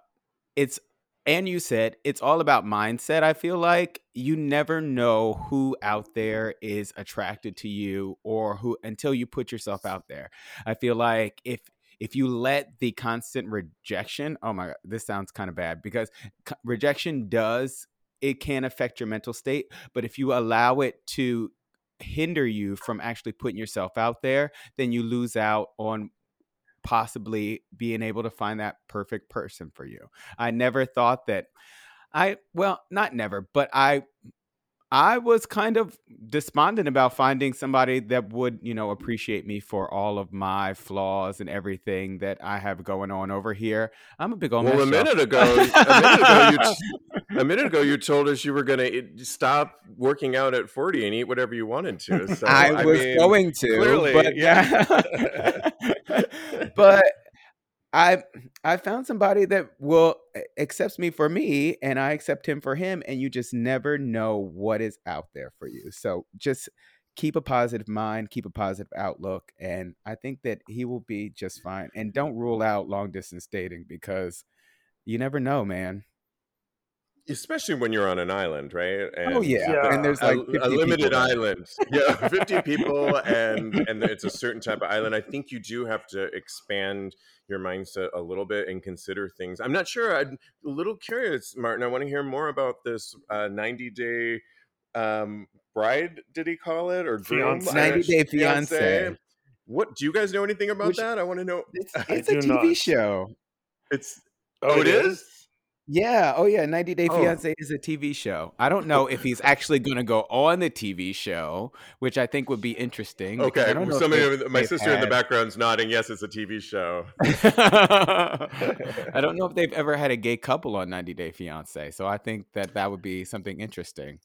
it's 0.57 0.81
and 1.27 1.49
you 1.49 1.61
said 1.61 1.97
it's 2.05 2.23
all 2.23 2.41
about 2.41 2.65
mindset. 2.67 3.23
I 3.23 3.35
feel 3.35 3.59
like 3.59 4.03
you 4.15 4.37
never 4.37 4.81
know 4.81 5.35
who 5.51 5.77
out 5.83 6.15
there 6.15 6.55
is 6.63 6.93
attracted 6.97 7.57
to 7.59 7.69
you 7.69 8.19
or 8.25 8.57
who 8.59 8.79
until 8.85 9.15
you 9.15 9.27
put 9.27 9.53
yourself 9.53 9.87
out 9.87 10.09
there. 10.09 10.31
I 10.67 10.75
feel 10.75 10.97
like 10.97 11.41
if 11.45 11.61
if 12.01 12.17
you 12.17 12.29
let 12.29 12.79
the 12.81 12.93
constant 12.93 13.49
rejection, 13.49 14.39
oh 14.43 14.53
my 14.53 14.69
god, 14.69 14.77
this 14.85 15.07
sounds 15.07 15.33
kind 15.33 15.49
of 15.51 15.57
bad 15.57 15.83
because 15.83 16.11
rejection 16.65 17.29
does 17.29 17.87
it 18.21 18.41
can 18.41 18.65
affect 18.65 19.01
your 19.01 19.07
mental 19.09 19.33
state, 19.35 19.67
but 19.95 20.05
if 20.05 20.19
you 20.19 20.33
allow 20.33 20.81
it 20.81 21.07
to 21.09 21.53
hinder 22.05 22.47
you 22.47 22.77
from 22.77 23.01
actually 23.01 23.33
putting 23.33 23.57
yourself 23.57 23.97
out 23.99 24.23
there, 24.23 24.51
then 24.77 24.93
you 24.93 25.03
lose 25.03 25.37
out 25.37 25.69
on 25.79 26.11
possibly 26.83 27.65
being 27.77 28.03
able 28.03 28.23
to 28.23 28.31
find 28.31 28.61
that 28.61 28.77
perfect 28.89 29.31
person 29.31 29.71
for 29.75 29.85
you. 29.85 30.09
I 30.39 30.51
never 30.51 30.85
thought 30.85 31.27
that 31.27 31.47
I 32.13 32.37
well, 32.53 32.81
not 32.91 33.15
never, 33.15 33.49
but 33.53 33.71
I 33.73 34.05
I 34.93 35.19
was 35.19 35.45
kind 35.45 35.77
of 35.77 35.99
despondent 36.29 36.87
about 36.87 37.15
finding 37.15 37.53
somebody 37.53 37.99
that 37.99 38.33
would, 38.33 38.61
you 38.63 38.75
know, 38.75 38.91
appreciate 38.91 39.45
me 39.45 39.59
for 39.59 39.93
all 39.93 40.21
of 40.21 40.33
my 40.33 40.75
flaws 40.75 41.41
and 41.41 41.51
everything 41.51 42.19
that 42.19 42.39
I 42.41 42.59
have 42.59 42.85
going 42.85 43.11
on 43.11 43.33
over 43.33 43.53
here. 43.55 43.91
I'm 44.21 44.33
a 44.33 44.37
big 44.37 44.53
old 44.53 44.67
Well, 44.67 44.81
a 44.83 44.87
minute 44.87 45.19
ago, 45.19 45.41
a 45.43 45.57
minute 45.57 46.21
ago, 46.21 46.51
you 46.53 46.59
a 47.37 47.45
minute 47.45 47.67
ago, 47.67 47.81
you 47.83 47.97
told 47.97 48.29
us 48.29 48.45
you 48.45 48.53
were 48.53 48.63
going 48.63 48.79
to 48.79 48.99
eh, 48.99 49.03
stop 49.19 49.81
working 49.97 50.37
out 50.37 50.55
at 50.55 50.69
40 50.69 51.05
and 51.07 51.15
eat 51.15 51.25
whatever 51.25 51.55
you 51.55 51.67
wanted 51.67 52.01
to. 52.01 52.25
So 52.35 52.47
I 52.47 52.85
was 52.85 53.01
mean, 53.01 53.17
going 53.17 53.53
to, 53.53 53.67
clearly, 53.67 54.13
but 54.13 54.37
yeah. 54.37 55.71
but 56.77 57.05
I 57.93 58.25
I 58.65 58.77
found 58.77 59.07
somebody 59.07 59.45
that 59.47 59.71
will 59.79 60.17
eh, 60.35 60.41
accepts 60.59 60.99
me 60.99 61.11
for 61.11 61.29
me, 61.29 61.77
and 61.83 61.99
I 61.99 62.11
accept 62.13 62.47
him 62.47 62.61
for 62.61 62.75
him, 62.75 63.03
and 63.07 63.21
you 63.21 63.31
just 63.31 63.55
never 63.55 63.99
know 63.99 64.37
what 64.37 64.81
is 64.81 64.99
out 65.07 65.27
there 65.35 65.53
for 65.59 65.69
you. 65.69 65.91
So 65.93 66.27
just 66.37 66.69
keep 67.15 67.37
a 67.37 67.41
positive 67.41 67.87
mind, 67.89 68.31
keep 68.31 68.47
a 68.47 68.51
positive 68.51 68.91
outlook, 68.97 69.53
and 69.61 69.95
I 70.05 70.17
think 70.17 70.41
that 70.43 70.63
he 70.67 70.85
will 70.85 71.05
be 71.07 71.31
just 71.31 71.63
fine. 71.63 71.91
And 71.95 72.13
don't 72.13 72.37
rule 72.37 72.63
out 72.63 72.89
long 72.89 73.13
distance 73.13 73.47
dating 73.47 73.85
because 73.89 74.45
you 75.05 75.19
never 75.19 75.39
know, 75.39 75.65
man. 75.65 76.05
Especially 77.29 77.75
when 77.77 77.93
you're 77.93 78.09
on 78.09 78.19
an 78.19 78.31
island, 78.31 78.75
right? 78.75 79.09
oh 79.29 79.41
yeah. 79.43 79.71
Yeah. 79.71 79.95
and 79.95 80.05
there's 80.05 80.21
a, 80.21 80.27
like 80.35 80.49
a 80.49 80.53
50 80.53 80.69
limited 80.77 81.05
people 81.13 81.19
island. 81.19 81.67
Yeah, 81.91 82.15
50 82.29 82.63
people 82.63 83.17
and 83.17 83.75
and 83.89 84.03
it's 84.03 84.25
a 84.25 84.31
certain 84.31 84.61
type 84.61 84.79
of 84.83 84.91
island. 84.91 85.15
I 85.15 85.21
think 85.21 85.51
you 85.51 85.59
do 85.61 85.87
have 85.87 86.07
to 86.09 86.25
expand 86.35 87.15
your 87.49 87.59
mindset 87.59 88.09
a 88.15 88.21
little 88.21 88.45
bit 88.47 88.69
and 88.69 88.83
consider 88.83 89.29
things. 89.29 89.61
I'm 89.61 89.73
not 89.73 89.87
sure. 89.89 90.17
I'm 90.17 90.39
a 90.67 90.71
little 90.71 90.97
curious, 90.97 91.55
Martin. 91.57 91.83
I 91.83 91.87
want 91.89 92.03
to 92.03 92.09
hear 92.09 92.23
more 92.23 92.49
about 92.49 92.77
this 92.85 93.15
uh, 93.31 93.49
90 93.49 93.91
day 93.91 94.41
um, 94.95 95.47
bride. 95.75 96.21
Did 96.33 96.47
he 96.47 96.57
call 96.57 96.91
it 96.91 97.07
or 97.07 97.19
groom? 97.19 97.61
Fiancé. 97.61 97.75
90 97.75 98.03
Day 98.03 98.25
Fiancé. 98.33 98.69
Fiancé. 98.81 99.17
What 99.67 99.97
do 99.97 100.05
you 100.05 100.13
guys 100.13 100.33
know 100.33 100.45
anything 100.45 100.71
about 100.71 100.89
Which- 100.89 100.97
that? 100.99 101.19
I 101.19 101.23
want 101.23 101.39
to 101.41 101.45
know. 101.45 101.65
It's, 101.73 101.93
it's 102.09 102.29
a 102.29 102.35
TV 102.37 102.47
not. 102.47 102.77
show. 102.77 103.31
It's 103.91 104.21
Oh, 104.63 104.77
oh, 104.77 104.81
it 104.81 104.87
is. 104.87 105.23
Yeah. 105.87 106.33
Oh, 106.37 106.47
yeah. 106.47 106.65
90 106.65 106.95
Day 106.95 107.09
Oh. 107.11 107.21
Fiance 107.21 107.55
is 107.59 107.71
a 107.71 107.79
TV 107.79 108.15
show. 108.15 108.55
I 108.59 108.69
don't 108.71 108.87
know 108.87 109.07
if 109.07 109.23
he's 109.23 109.41
actually 109.45 109.81
going 109.81 109.99
to 109.99 110.03
go 110.03 110.23
on 110.31 110.61
the 110.61 110.71
TV 110.71 111.15
show, 111.15 111.73
which 111.99 112.17
I 112.17 112.27
think 112.27 112.49
would 112.49 112.63
be 112.63 112.71
interesting. 112.73 113.37
because 113.39 113.51
Okay, 113.51 113.71
I 113.71 113.75
don't 113.75 113.89
know 113.89 113.95
if 113.97 114.01
somebody, 114.01 114.23
they've- 114.23 114.41
over- 114.41 114.49
my 114.49 114.61
they've 114.61 114.69
sister 114.69 114.89
in 114.91 114.95
the 115.01 115.07
had- 115.07 115.11
background's 115.11 115.57
nodding. 115.59 115.91
Yes, 115.91 116.09
it's 116.09 116.23
a 116.23 116.29
TV 116.29 116.61
show. 116.63 117.05
I 117.23 119.21
don't 119.21 119.37
know 119.37 119.47
if 119.47 119.55
they've 119.55 119.73
ever 119.73 119.97
had 119.97 120.11
a 120.11 120.17
gay 120.17 120.37
couple 120.37 120.77
on 120.77 120.89
90 120.91 121.15
Day 121.15 121.31
Fiance, 121.31 121.91
so 121.93 122.07
I 122.07 122.19
think 122.19 122.47
that 122.55 122.75
that 122.75 122.91
would 122.91 123.03
be 123.03 123.25
something 123.25 123.61
interesting. 123.61 124.19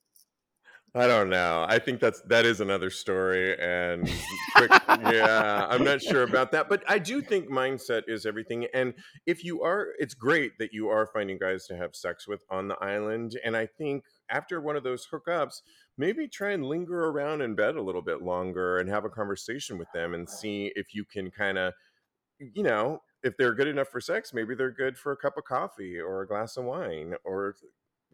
I 0.96 1.06
don't 1.06 1.30
know. 1.30 1.66
I 1.68 1.78
think 1.78 2.00
that's 2.00 2.22
that 2.22 2.46
is 2.46 2.62
another 2.62 2.90
story, 2.90 3.56
and 3.60 4.10
quick, 4.56 4.72
yeah, 4.72 5.68
I'm 5.70 5.84
not 5.84 6.02
sure 6.02 6.24
about 6.24 6.52
that. 6.54 6.68
But 6.68 6.84
I 6.88 6.98
do 6.98 7.22
think 7.22 7.48
mindset 7.48 8.04
is 8.08 8.26
everything. 8.26 8.66
And 8.74 8.96
if 9.28 9.44
you 9.44 9.62
are, 9.62 9.90
it's 10.00 10.16
great 10.16 10.58
that 10.58 10.74
you 10.74 10.90
are 10.90 11.06
finding 11.06 11.38
guys 11.38 11.68
to 11.68 11.78
have 11.78 11.96
sex 11.96 12.28
with 12.28 12.44
on 12.50 12.68
the 12.68 12.78
island. 12.84 13.38
And 13.46 13.56
I 13.56 13.68
think 13.68 14.04
after 14.32 14.62
one 14.62 14.76
of 14.76 14.84
those 14.84 15.08
hookups, 15.14 15.62
maybe 15.98 16.28
try 16.28 16.52
and 16.52 16.66
linger 16.66 17.10
around 17.10 17.42
in 17.42 17.56
bed 17.56 17.76
a 17.76 17.82
little 17.82 18.02
bit 18.02 18.24
longer 18.24 18.80
and 18.80 18.90
have 18.90 19.06
a 19.06 19.10
conversation 19.10 19.78
with 19.78 19.92
them 19.94 20.16
and 20.16 20.28
see 20.28 20.72
if 20.76 20.96
you 20.96 21.06
can 21.06 21.30
kind 21.30 21.60
of, 21.60 21.74
you 22.40 22.64
know, 22.64 23.02
if 23.22 23.38
they're 23.38 23.54
good 23.54 23.68
enough 23.68 23.90
for 23.90 24.02
sex, 24.02 24.34
maybe 24.34 24.56
they're 24.56 24.72
good 24.72 24.98
for 24.98 25.12
a 25.12 25.18
cup 25.18 25.38
of 25.38 25.44
coffee 25.44 26.00
or 26.00 26.22
a 26.22 26.28
glass 26.28 26.58
of 26.58 26.64
wine 26.64 27.14
or 27.24 27.56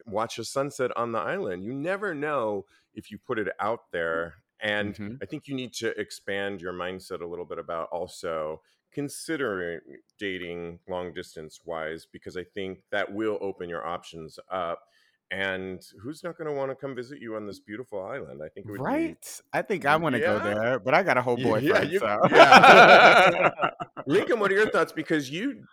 watch 0.05 0.37
a 0.39 0.43
sunset 0.45 0.91
on 0.97 1.11
the 1.11 1.19
island. 1.19 1.63
You 1.63 1.73
never 1.73 2.13
know 2.13 2.65
if 2.93 3.11
you 3.11 3.17
put 3.17 3.39
it 3.39 3.47
out 3.59 3.91
there 3.91 4.35
And 4.61 4.95
Mhm. 4.95 5.17
I 5.21 5.25
think 5.25 5.47
you 5.49 5.53
need 5.53 5.73
to 5.75 5.89
expand 5.99 6.61
your 6.61 6.71
mindset 6.71 7.19
a 7.21 7.25
little 7.25 7.43
bit 7.43 7.59
about 7.59 7.89
also 7.89 8.61
considering 8.93 9.81
dating 10.17 10.79
long 10.87 11.13
distance 11.13 11.59
wise, 11.65 12.07
because 12.11 12.37
I 12.37 12.45
think 12.45 12.79
that 12.89 13.11
will 13.11 13.37
open 13.41 13.67
your 13.69 13.85
options 13.85 14.39
up. 14.49 14.79
And 15.29 15.85
who's 16.01 16.23
not 16.23 16.37
going 16.37 16.47
to 16.47 16.53
want 16.53 16.71
to 16.71 16.75
come 16.75 16.95
visit 16.95 17.19
you 17.19 17.35
on 17.35 17.45
this 17.45 17.59
beautiful 17.59 18.01
island? 18.01 18.41
I 18.41 18.47
think 18.47 18.67
it 18.67 18.71
would 18.71 18.77
be 18.77 18.83
Right. 18.83 19.41
I 19.51 19.61
think 19.61 19.85
I 19.85 19.97
want 19.97 20.13
to 20.15 20.21
go 20.21 20.39
there, 20.39 20.79
but 20.79 20.93
I 20.93 21.03
got 21.03 21.17
a 21.17 21.21
whole 21.21 21.37
Yeah, 21.37 21.45
boyfriend. 21.49 21.91
you- 21.91 21.99
so. 21.99 22.19
yeah. 22.31 23.71
Lincoln, 24.07 24.39
what 24.39 24.51
are 24.51 24.55
your 24.55 24.69
thoughts? 24.69 24.93
Because 24.93 25.29
you, 25.29 25.65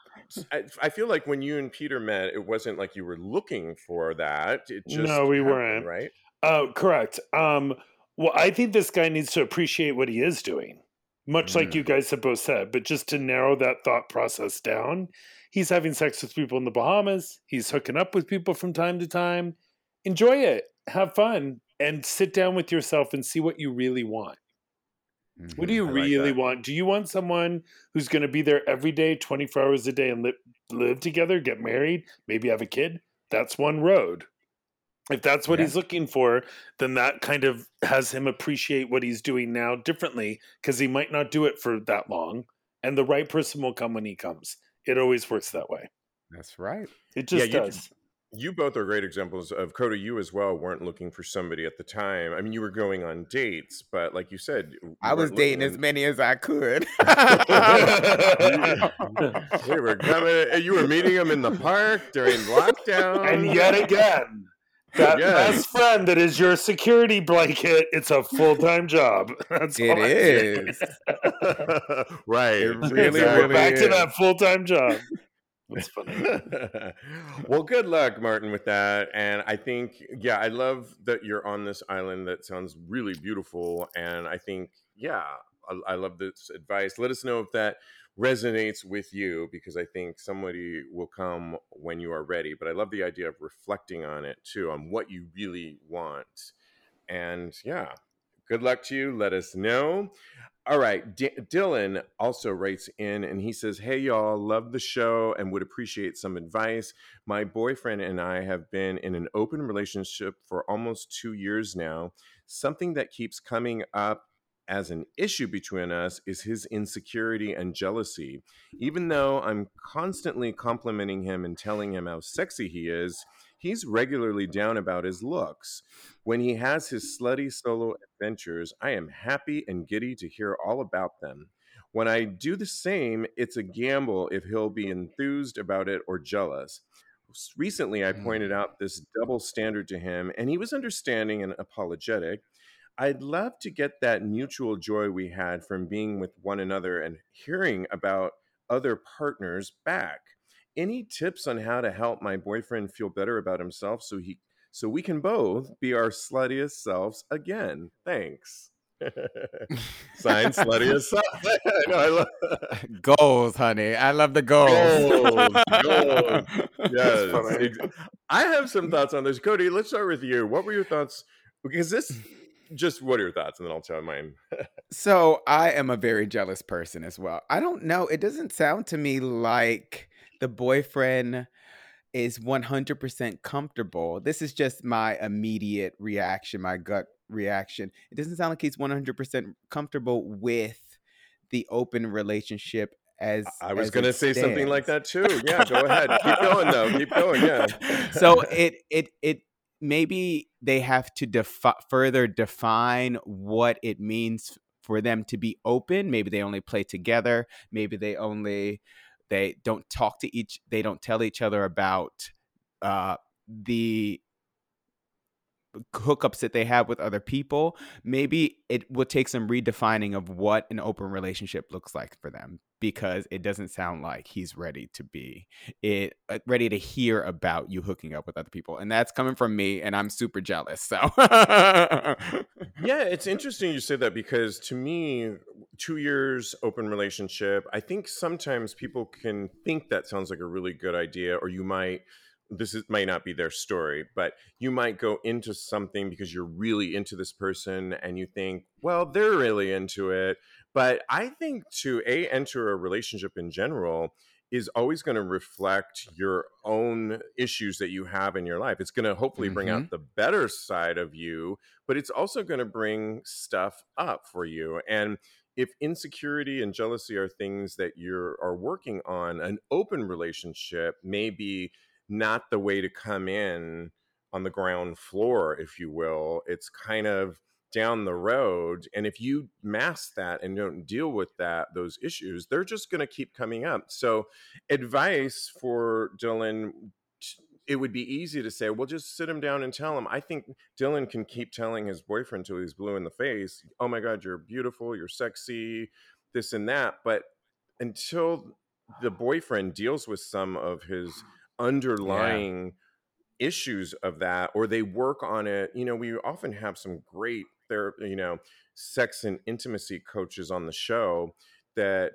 I, 0.52 0.62
I 0.80 0.88
feel 0.88 1.06
like 1.08 1.26
when 1.26 1.42
you 1.42 1.58
and 1.58 1.70
Peter 1.72 1.98
met, 2.00 2.32
it 2.34 2.46
wasn't 2.46 2.78
like 2.78 2.96
you 2.96 3.04
were 3.04 3.16
looking 3.18 3.74
for 3.86 4.14
that. 4.14 4.62
It 4.68 4.84
just 4.88 5.02
No, 5.08 5.26
we 5.26 5.38
happened, 5.38 5.46
weren't. 5.54 5.86
right? 5.86 6.10
Oh, 6.42 6.72
correct. 6.74 7.20
Um, 7.32 7.74
well, 8.16 8.32
I 8.34 8.50
think 8.50 8.72
this 8.72 8.90
guy 8.90 9.08
needs 9.08 9.32
to 9.32 9.42
appreciate 9.42 9.92
what 9.92 10.08
he 10.08 10.20
is 10.22 10.42
doing, 10.42 10.82
much 11.26 11.54
like 11.54 11.70
Mm. 11.70 11.74
you 11.76 11.82
guys 11.84 12.10
have 12.10 12.20
both 12.20 12.40
said. 12.40 12.72
But 12.72 12.84
just 12.84 13.08
to 13.08 13.18
narrow 13.18 13.56
that 13.56 13.84
thought 13.84 14.08
process 14.08 14.60
down, 14.60 15.08
he's 15.50 15.68
having 15.68 15.94
sex 15.94 16.20
with 16.22 16.34
people 16.34 16.58
in 16.58 16.64
the 16.64 16.70
Bahamas. 16.70 17.40
He's 17.46 17.70
hooking 17.70 17.96
up 17.96 18.14
with 18.14 18.26
people 18.26 18.54
from 18.54 18.72
time 18.72 18.98
to 18.98 19.06
time. 19.06 19.56
Enjoy 20.04 20.36
it, 20.38 20.64
have 20.88 21.14
fun, 21.14 21.60
and 21.78 22.04
sit 22.04 22.32
down 22.34 22.54
with 22.54 22.70
yourself 22.72 23.12
and 23.14 23.24
see 23.24 23.40
what 23.40 23.58
you 23.60 23.72
really 23.72 24.04
want. 24.04 24.38
Mm-hmm. 25.40 25.60
What 25.60 25.68
do 25.68 25.74
you 25.74 25.88
I 25.88 25.90
really 25.90 26.32
that. 26.32 26.36
want? 26.36 26.62
Do 26.62 26.72
you 26.72 26.84
want 26.84 27.08
someone 27.08 27.62
who's 27.94 28.08
going 28.08 28.22
to 28.22 28.28
be 28.28 28.42
there 28.42 28.68
every 28.68 28.92
day, 28.92 29.16
24 29.16 29.62
hours 29.62 29.86
a 29.86 29.92
day, 29.92 30.10
and 30.10 30.22
li- 30.22 30.34
live 30.70 31.00
together, 31.00 31.40
get 31.40 31.60
married, 31.60 32.04
maybe 32.28 32.48
have 32.48 32.60
a 32.60 32.66
kid? 32.66 33.00
That's 33.30 33.56
one 33.58 33.80
road. 33.80 34.24
If 35.10 35.22
that's 35.22 35.48
what 35.48 35.58
Yeah. 35.58 35.64
he's 35.64 35.74
looking 35.74 36.06
for, 36.06 36.44
then 36.78 36.94
that 36.94 37.20
kind 37.22 37.44
of 37.44 37.66
has 37.82 38.12
him 38.12 38.26
appreciate 38.26 38.88
what 38.90 39.02
he's 39.02 39.20
doing 39.22 39.52
now 39.52 39.74
differently 39.74 40.38
because 40.60 40.78
he 40.78 40.86
might 40.86 41.10
not 41.10 41.30
do 41.30 41.44
it 41.46 41.58
for 41.58 41.80
that 41.80 42.08
long. 42.08 42.44
And 42.82 42.96
the 42.96 43.04
right 43.04 43.28
person 43.28 43.62
will 43.62 43.72
come 43.74 43.94
when 43.94 44.04
he 44.04 44.14
comes. 44.14 44.58
It 44.86 44.98
always 44.98 45.28
works 45.30 45.50
that 45.52 45.70
way. 45.70 45.88
That's 46.30 46.58
right. 46.58 46.88
It 47.16 47.26
just 47.26 47.46
you- 47.46 47.52
does. 47.52 47.90
You 48.34 48.50
both 48.52 48.78
are 48.78 48.84
great 48.86 49.04
examples 49.04 49.52
of 49.52 49.74
Cody. 49.74 49.98
You 50.00 50.18
as 50.18 50.32
well 50.32 50.54
weren't 50.56 50.80
looking 50.80 51.10
for 51.10 51.22
somebody 51.22 51.66
at 51.66 51.76
the 51.76 51.84
time. 51.84 52.32
I 52.32 52.40
mean, 52.40 52.54
you 52.54 52.62
were 52.62 52.70
going 52.70 53.04
on 53.04 53.26
dates, 53.28 53.82
but 53.82 54.14
like 54.14 54.32
you 54.32 54.38
said, 54.38 54.72
you 54.82 54.96
I 55.02 55.12
was 55.12 55.30
dating 55.30 55.60
looking 55.60 55.74
as 55.74 55.78
many 55.78 56.04
as 56.04 56.18
I 56.18 56.36
could. 56.36 56.86
we 59.68 59.80
were 59.80 59.96
coming. 59.96 60.46
Eh, 60.50 60.56
you 60.56 60.72
were 60.74 60.88
meeting 60.88 61.14
them 61.14 61.30
in 61.30 61.42
the 61.42 61.50
park 61.50 62.10
during 62.14 62.38
lockdown. 62.40 63.30
and 63.30 63.44
yet 63.54 63.74
again, 63.74 64.46
that 64.94 65.18
Yes. 65.18 65.56
best 65.56 65.68
friend 65.68 66.08
that 66.08 66.16
is 66.16 66.38
your 66.40 66.56
security 66.56 67.20
blanket, 67.20 67.86
it's 67.92 68.10
a 68.10 68.22
full 68.22 68.56
time 68.56 68.88
job. 68.88 69.30
That's 69.50 69.78
It 69.78 69.90
all 69.90 70.02
is. 70.02 70.80
right. 72.26 72.54
It 72.62 72.70
It's- 72.76 72.90
really, 72.90 73.20
we're 73.20 73.42
really 73.42 73.52
back 73.54 73.74
to 73.74 73.88
that 73.88 74.14
full 74.14 74.36
time 74.36 74.64
job. 74.64 74.96
That's 75.74 75.88
funny. 75.88 76.14
well, 77.48 77.62
good 77.62 77.86
luck, 77.86 78.20
Martin, 78.20 78.52
with 78.52 78.64
that. 78.66 79.08
And 79.14 79.42
I 79.46 79.56
think, 79.56 80.02
yeah, 80.18 80.38
I 80.38 80.48
love 80.48 80.94
that 81.04 81.24
you're 81.24 81.46
on 81.46 81.64
this 81.64 81.82
island 81.88 82.28
that 82.28 82.44
sounds 82.44 82.76
really 82.88 83.14
beautiful. 83.14 83.88
And 83.96 84.28
I 84.28 84.38
think, 84.38 84.70
yeah, 84.96 85.24
I, 85.68 85.92
I 85.92 85.94
love 85.94 86.18
this 86.18 86.50
advice. 86.54 86.98
Let 86.98 87.10
us 87.10 87.24
know 87.24 87.40
if 87.40 87.52
that 87.52 87.76
resonates 88.18 88.84
with 88.84 89.14
you 89.14 89.48
because 89.52 89.76
I 89.76 89.84
think 89.86 90.20
somebody 90.20 90.82
will 90.92 91.06
come 91.06 91.56
when 91.70 92.00
you 92.00 92.12
are 92.12 92.24
ready. 92.24 92.54
But 92.54 92.68
I 92.68 92.72
love 92.72 92.90
the 92.90 93.02
idea 93.04 93.28
of 93.28 93.36
reflecting 93.40 94.04
on 94.04 94.24
it 94.24 94.38
too, 94.44 94.70
on 94.70 94.90
what 94.90 95.10
you 95.10 95.26
really 95.34 95.78
want. 95.88 96.52
And 97.08 97.54
yeah, 97.64 97.88
good 98.48 98.62
luck 98.62 98.82
to 98.84 98.96
you. 98.96 99.16
Let 99.16 99.32
us 99.32 99.54
know. 99.54 100.10
All 100.64 100.78
right. 100.78 101.16
D- 101.16 101.30
Dylan 101.50 102.04
also 102.20 102.50
writes 102.50 102.88
in 102.98 103.24
and 103.24 103.40
he 103.40 103.52
says, 103.52 103.78
Hey, 103.78 103.98
y'all, 103.98 104.38
love 104.38 104.70
the 104.70 104.78
show 104.78 105.34
and 105.36 105.50
would 105.50 105.62
appreciate 105.62 106.16
some 106.16 106.36
advice. 106.36 106.94
My 107.26 107.42
boyfriend 107.42 108.00
and 108.00 108.20
I 108.20 108.42
have 108.42 108.70
been 108.70 108.98
in 108.98 109.16
an 109.16 109.26
open 109.34 109.60
relationship 109.60 110.36
for 110.46 110.68
almost 110.70 111.18
two 111.20 111.32
years 111.32 111.74
now. 111.74 112.12
Something 112.46 112.94
that 112.94 113.10
keeps 113.10 113.40
coming 113.40 113.82
up 113.92 114.26
as 114.68 114.92
an 114.92 115.04
issue 115.18 115.48
between 115.48 115.90
us 115.90 116.20
is 116.26 116.42
his 116.42 116.64
insecurity 116.66 117.52
and 117.52 117.74
jealousy. 117.74 118.42
Even 118.78 119.08
though 119.08 119.40
I'm 119.40 119.68
constantly 119.84 120.52
complimenting 120.52 121.24
him 121.24 121.44
and 121.44 121.58
telling 121.58 121.92
him 121.92 122.06
how 122.06 122.20
sexy 122.20 122.68
he 122.68 122.88
is, 122.88 123.24
he's 123.62 123.86
regularly 123.86 124.46
down 124.46 124.76
about 124.76 125.04
his 125.04 125.22
looks. 125.22 125.82
When 126.24 126.40
he 126.40 126.56
has 126.56 126.88
his 126.88 127.16
slutty 127.16 127.52
solo 127.52 127.94
adventures, 128.02 128.74
I 128.80 128.90
am 128.90 129.08
happy 129.08 129.64
and 129.68 129.86
giddy 129.86 130.16
to 130.16 130.28
hear 130.28 130.56
all 130.64 130.80
about 130.80 131.20
them. 131.20 131.48
When 131.92 132.08
I 132.08 132.24
do 132.24 132.56
the 132.56 132.66
same, 132.66 133.24
it's 133.36 133.56
a 133.56 133.62
gamble 133.62 134.28
if 134.28 134.44
he'll 134.44 134.68
be 134.68 134.90
enthused 134.90 135.58
about 135.58 135.88
it 135.88 136.02
or 136.08 136.18
jealous. 136.18 136.80
Recently, 137.56 138.04
I 138.04 138.12
pointed 138.12 138.50
hmm. 138.50 138.56
out 138.56 138.78
this 138.78 139.02
double 139.18 139.38
standard 139.38 139.88
to 139.88 139.98
him, 139.98 140.32
and 140.36 140.50
he 140.50 140.58
was 140.58 140.72
understanding 140.72 141.42
and 141.42 141.54
apologetic. 141.58 142.42
I'd 142.98 143.22
love 143.22 143.58
to 143.60 143.70
get 143.70 144.00
that 144.00 144.24
mutual 144.24 144.76
joy 144.76 145.08
we 145.10 145.30
had 145.30 145.64
from 145.64 145.86
being 145.86 146.18
with 146.18 146.32
one 146.42 146.60
another 146.60 147.00
and 147.00 147.18
hearing 147.30 147.86
about 147.90 148.32
other 148.68 148.96
partners 148.96 149.72
back. 149.84 150.20
Any 150.76 151.04
tips 151.04 151.46
on 151.46 151.58
how 151.58 151.80
to 151.82 151.90
help 151.90 152.22
my 152.22 152.36
boyfriend 152.36 152.92
feel 152.92 153.10
better 153.10 153.38
about 153.38 153.60
himself 153.60 154.02
so 154.02 154.18
he 154.18 154.38
so 154.70 154.88
we 154.88 155.02
can 155.02 155.20
both 155.20 155.78
be 155.80 155.92
our 155.92 156.08
sluttiest 156.08 156.82
selves 156.82 157.24
again? 157.30 157.90
Thanks. 158.06 158.70
Signed, 160.16 160.54
sluttiest 160.54 161.02
self. 161.02 161.24
I 161.44 161.90
know, 161.90 161.98
I 161.98 162.08
love 162.08 162.26
goals, 163.02 163.56
honey. 163.56 163.94
I 163.94 164.12
love 164.12 164.32
the 164.32 164.42
goals. 164.42 164.70
Goals, 164.70 165.56
goals. 165.82 166.44
Yes. 166.90 167.90
I 168.30 168.42
have 168.44 168.70
some 168.70 168.90
thoughts 168.90 169.12
on 169.12 169.24
this. 169.24 169.38
Cody, 169.38 169.68
let's 169.68 169.88
start 169.88 170.08
with 170.08 170.22
you. 170.22 170.46
What 170.46 170.64
were 170.64 170.72
your 170.72 170.84
thoughts? 170.84 171.24
Because 171.62 171.90
this, 171.90 172.18
just 172.74 173.02
what 173.02 173.20
are 173.20 173.24
your 173.24 173.32
thoughts? 173.32 173.60
And 173.60 173.68
then 173.68 173.74
I'll 173.74 173.82
tell 173.82 174.00
mine. 174.00 174.34
So 174.90 175.42
I 175.46 175.72
am 175.72 175.90
a 175.90 175.96
very 175.96 176.26
jealous 176.26 176.62
person 176.62 177.04
as 177.04 177.18
well. 177.18 177.42
I 177.50 177.60
don't 177.60 177.84
know. 177.84 178.06
It 178.06 178.20
doesn't 178.20 178.52
sound 178.52 178.86
to 178.86 178.96
me 178.96 179.20
like 179.20 180.08
the 180.42 180.48
boyfriend 180.48 181.46
is 182.12 182.40
100% 182.40 183.42
comfortable. 183.42 184.20
This 184.20 184.42
is 184.42 184.52
just 184.52 184.82
my 184.82 185.16
immediate 185.18 185.94
reaction, 186.00 186.60
my 186.60 186.78
gut 186.78 187.06
reaction. 187.28 187.92
It 188.10 188.16
doesn't 188.16 188.36
sound 188.36 188.50
like 188.50 188.60
he's 188.60 188.76
100% 188.76 189.54
comfortable 189.70 190.24
with 190.28 190.80
the 191.50 191.64
open 191.70 192.08
relationship 192.08 192.96
as 193.20 193.46
I 193.60 193.72
was 193.72 193.90
going 193.90 194.02
to 194.02 194.12
say 194.12 194.32
something 194.32 194.66
like 194.66 194.86
that 194.86 195.04
too. 195.04 195.26
Yeah, 195.46 195.64
go 195.64 195.82
ahead. 195.82 196.10
Keep 196.24 196.40
going 196.40 196.70
though. 196.72 196.98
Keep 196.98 197.14
going. 197.14 197.40
Yeah. 197.40 197.66
so 198.10 198.40
it 198.40 198.82
it 198.90 199.10
it 199.22 199.42
maybe 199.80 200.48
they 200.60 200.80
have 200.80 201.14
to 201.14 201.26
defi- 201.26 201.70
further 201.88 202.26
define 202.26 203.18
what 203.24 203.78
it 203.80 204.00
means 204.00 204.58
for 204.82 205.00
them 205.00 205.22
to 205.22 205.36
be 205.36 205.56
open 205.64 206.10
maybe 206.10 206.28
they 206.28 206.42
only 206.42 206.60
play 206.60 206.82
together 206.82 207.46
maybe 207.70 207.96
they 207.96 208.16
only 208.16 208.80
they 209.32 209.56
don't 209.64 209.88
talk 209.88 210.20
to 210.20 210.36
each 210.36 210.60
they 210.68 210.82
don't 210.82 211.00
tell 211.00 211.22
each 211.22 211.40
other 211.40 211.64
about 211.64 212.12
uh 212.82 213.16
the 213.48 214.20
hookups 215.94 216.38
that 216.40 216.52
they 216.52 216.64
have 216.64 216.88
with 216.88 217.00
other 217.00 217.20
people 217.20 217.76
maybe 218.04 218.58
it 218.68 218.90
will 218.90 219.04
take 219.04 219.28
some 219.28 219.48
redefining 219.48 220.16
of 220.16 220.28
what 220.28 220.66
an 220.70 220.78
open 220.78 221.06
relationship 221.06 221.72
looks 221.72 221.94
like 221.94 222.18
for 222.20 222.30
them 222.30 222.60
because 222.80 223.26
it 223.30 223.42
doesn't 223.42 223.68
sound 223.68 224.02
like 224.02 224.26
he's 224.26 224.56
ready 224.56 224.88
to 224.92 225.04
be 225.04 225.46
it 225.82 226.14
uh, 226.28 226.38
ready 226.46 226.68
to 226.68 226.78
hear 226.78 227.22
about 227.22 227.70
you 227.70 227.82
hooking 227.82 228.14
up 228.14 228.26
with 228.26 228.36
other 228.36 228.50
people 228.50 228.76
and 228.76 228.90
that's 228.90 229.12
coming 229.12 229.34
from 229.34 229.56
me 229.56 229.80
and 229.80 229.96
i'm 229.96 230.10
super 230.10 230.40
jealous 230.40 230.80
so 230.80 230.98
Yeah, 232.84 233.02
it's 233.04 233.28
interesting 233.28 233.72
you 233.72 233.80
say 233.80 233.96
that 233.96 234.12
because 234.12 234.58
to 234.60 234.74
me, 234.74 235.34
two 235.78 235.98
years 235.98 236.54
open 236.62 236.88
relationship, 236.88 237.64
I 237.72 237.78
think 237.78 238.08
sometimes 238.08 238.74
people 238.74 239.06
can 239.06 239.50
think 239.64 239.88
that 239.90 240.08
sounds 240.08 240.30
like 240.30 240.40
a 240.40 240.46
really 240.46 240.72
good 240.72 240.94
idea, 240.94 241.36
or 241.36 241.48
you 241.48 241.62
might. 241.62 242.02
This 242.54 242.74
is, 242.74 242.84
might 242.88 243.06
not 243.06 243.24
be 243.24 243.32
their 243.32 243.50
story, 243.50 244.04
but 244.14 244.34
you 244.58 244.70
might 244.70 244.98
go 244.98 245.18
into 245.24 245.54
something 245.54 246.10
because 246.10 246.32
you're 246.34 246.44
really 246.44 246.94
into 246.94 247.16
this 247.16 247.32
person 247.32 247.94
and 247.94 248.18
you 248.18 248.26
think, 248.26 248.64
well, 248.82 249.06
they're 249.06 249.36
really 249.36 249.72
into 249.72 250.10
it. 250.10 250.36
But 250.74 251.02
I 251.08 251.28
think 251.28 251.64
to 251.80 252.02
a 252.06 252.28
enter 252.28 252.70
a 252.70 252.76
relationship 252.76 253.32
in 253.36 253.50
general 253.50 254.14
is 254.50 254.68
always 254.76 255.02
going 255.02 255.14
to 255.14 255.22
reflect 255.22 256.06
your 256.14 256.44
own 256.62 257.20
issues 257.38 257.78
that 257.78 257.88
you 257.88 258.04
have 258.04 258.36
in 258.36 258.44
your 258.44 258.58
life. 258.58 258.80
It's 258.80 258.90
going 258.90 259.06
to 259.06 259.14
hopefully 259.14 259.48
bring 259.48 259.70
out 259.70 259.84
mm-hmm. 259.84 259.96
the 259.96 260.04
better 260.14 260.46
side 260.46 260.98
of 260.98 261.14
you, 261.14 261.58
but 261.88 261.96
it's 261.96 262.10
also 262.10 262.42
going 262.42 262.58
to 262.58 262.66
bring 262.66 263.22
stuff 263.24 263.82
up 263.96 264.24
for 264.30 264.44
you. 264.44 264.82
And 264.86 265.16
if 265.56 265.70
insecurity 265.80 266.62
and 266.62 266.74
jealousy 266.74 267.16
are 267.16 267.28
things 267.28 267.76
that 267.76 267.92
you're 267.96 268.36
are 268.42 268.54
working 268.54 269.00
on, 269.06 269.40
an 269.40 269.58
open 269.70 270.04
relationship 270.04 270.96
may 271.02 271.30
be 271.30 271.72
not 272.12 272.50
the 272.50 272.58
way 272.58 272.80
to 272.80 272.88
come 272.88 273.28
in 273.28 273.90
on 274.32 274.44
the 274.44 274.50
ground 274.50 274.98
floor, 274.98 275.58
if 275.58 275.78
you 275.78 275.90
will. 275.90 276.42
It's 276.46 276.68
kind 276.68 277.06
of 277.06 277.38
down 277.72 278.04
the 278.04 278.14
road 278.14 278.86
and 278.94 279.06
if 279.06 279.18
you 279.18 279.48
mask 279.62 280.14
that 280.14 280.42
and 280.42 280.54
don't 280.56 280.84
deal 280.84 281.10
with 281.10 281.34
that 281.38 281.68
those 281.74 281.98
issues 282.02 282.46
they're 282.46 282.64
just 282.64 282.90
going 282.90 283.00
to 283.00 283.06
keep 283.06 283.32
coming 283.32 283.64
up 283.64 283.86
so 283.88 284.26
advice 284.68 285.50
for 285.58 286.10
dylan 286.22 286.70
it 287.66 287.76
would 287.76 287.92
be 287.92 288.02
easy 288.02 288.42
to 288.42 288.50
say 288.50 288.68
well 288.68 288.86
just 288.86 289.16
sit 289.16 289.28
him 289.28 289.40
down 289.40 289.62
and 289.62 289.72
tell 289.72 289.96
him 289.96 290.06
i 290.10 290.20
think 290.20 290.44
dylan 290.78 291.08
can 291.08 291.24
keep 291.24 291.50
telling 291.50 291.86
his 291.86 292.02
boyfriend 292.02 292.44
till 292.44 292.60
he's 292.60 292.74
blue 292.74 292.94
in 292.94 293.04
the 293.04 293.10
face 293.10 293.64
oh 293.80 293.88
my 293.88 294.00
god 294.00 294.22
you're 294.22 294.36
beautiful 294.36 294.94
you're 294.94 295.08
sexy 295.08 295.88
this 296.34 296.52
and 296.52 296.68
that 296.68 296.96
but 297.04 297.22
until 297.80 298.54
the 299.00 299.10
boyfriend 299.10 299.72
deals 299.72 300.06
with 300.06 300.20
some 300.20 300.58
of 300.58 300.82
his 300.82 301.24
underlying 301.62 302.72
yeah. 303.38 303.46
issues 303.46 303.94
of 304.02 304.18
that 304.18 304.50
or 304.54 304.66
they 304.66 304.82
work 304.82 305.22
on 305.22 305.46
it 305.46 305.70
you 305.74 305.84
know 305.84 305.94
we 305.94 306.14
often 306.16 306.52
have 306.52 306.76
some 306.76 307.00
great 307.06 307.46
there 307.68 307.94
you 308.00 308.16
know 308.16 308.36
sex 308.74 309.24
and 309.24 309.38
intimacy 309.46 310.00
coaches 310.00 310.50
on 310.50 310.66
the 310.66 310.72
show 310.72 311.34
that 311.76 312.12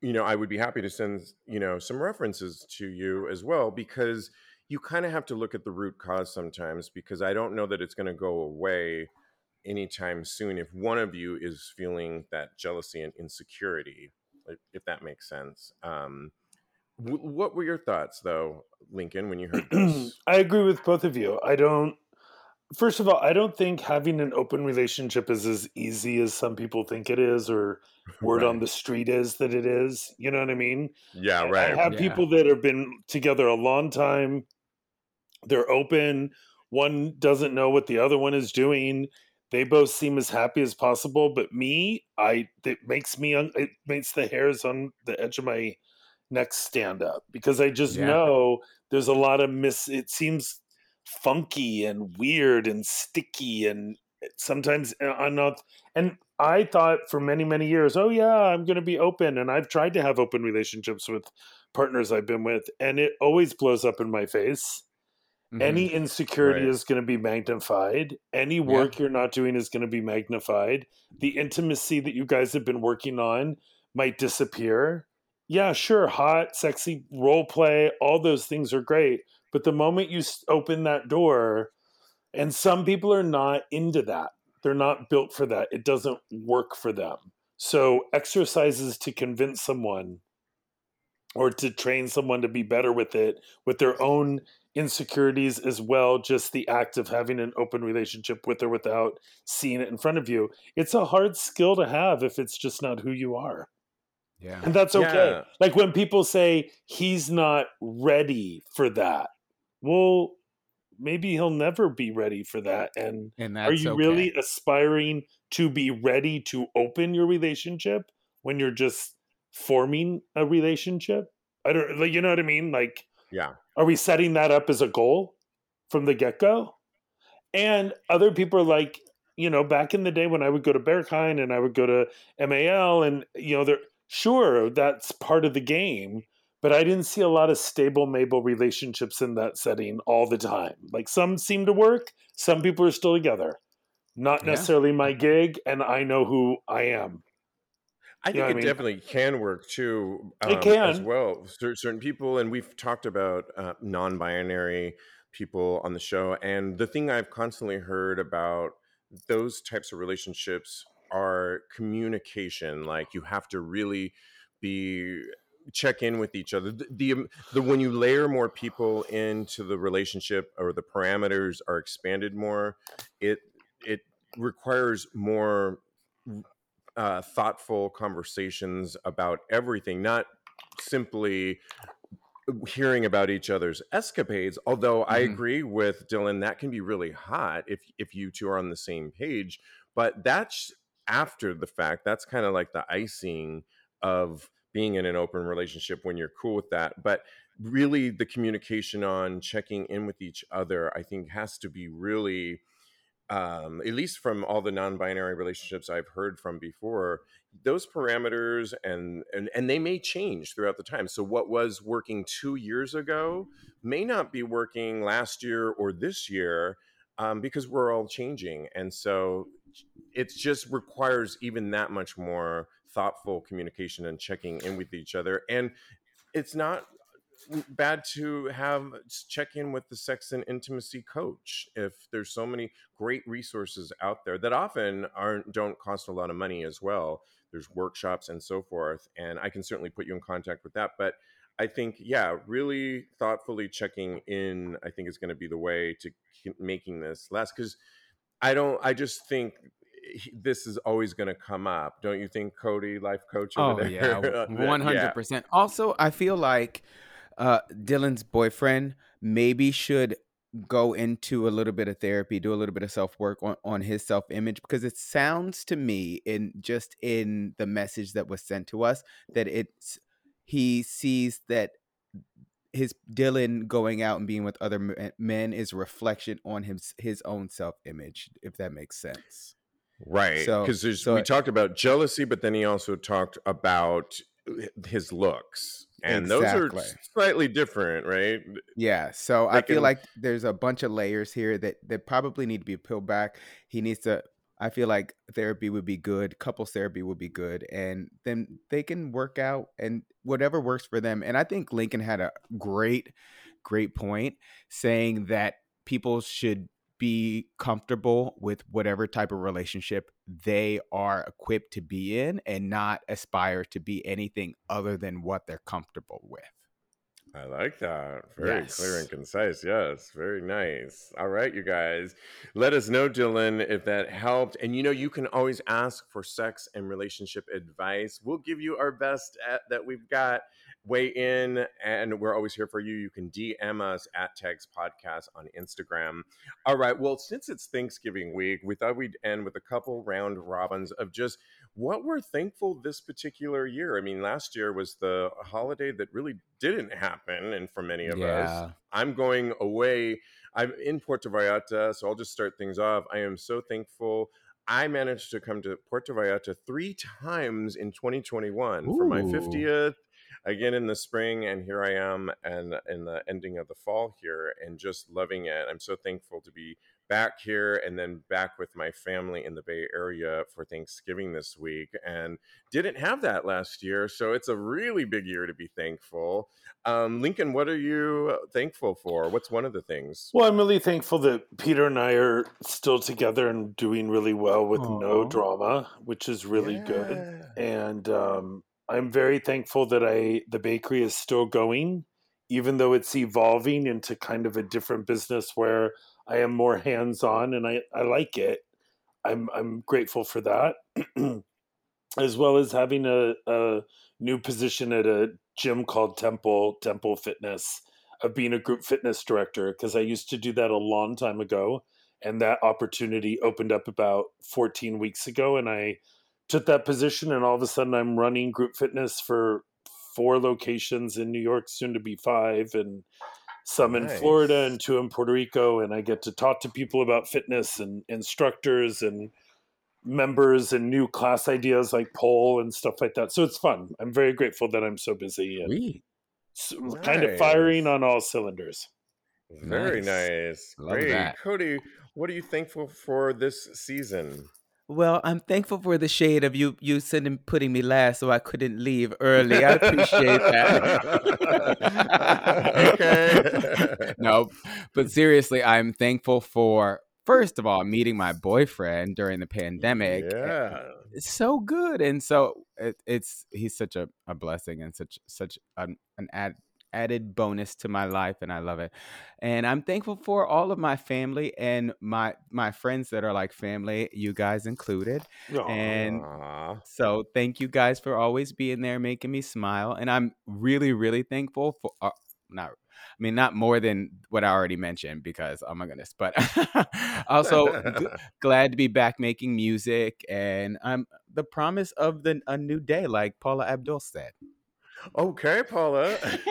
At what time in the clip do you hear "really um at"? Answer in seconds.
201.88-203.94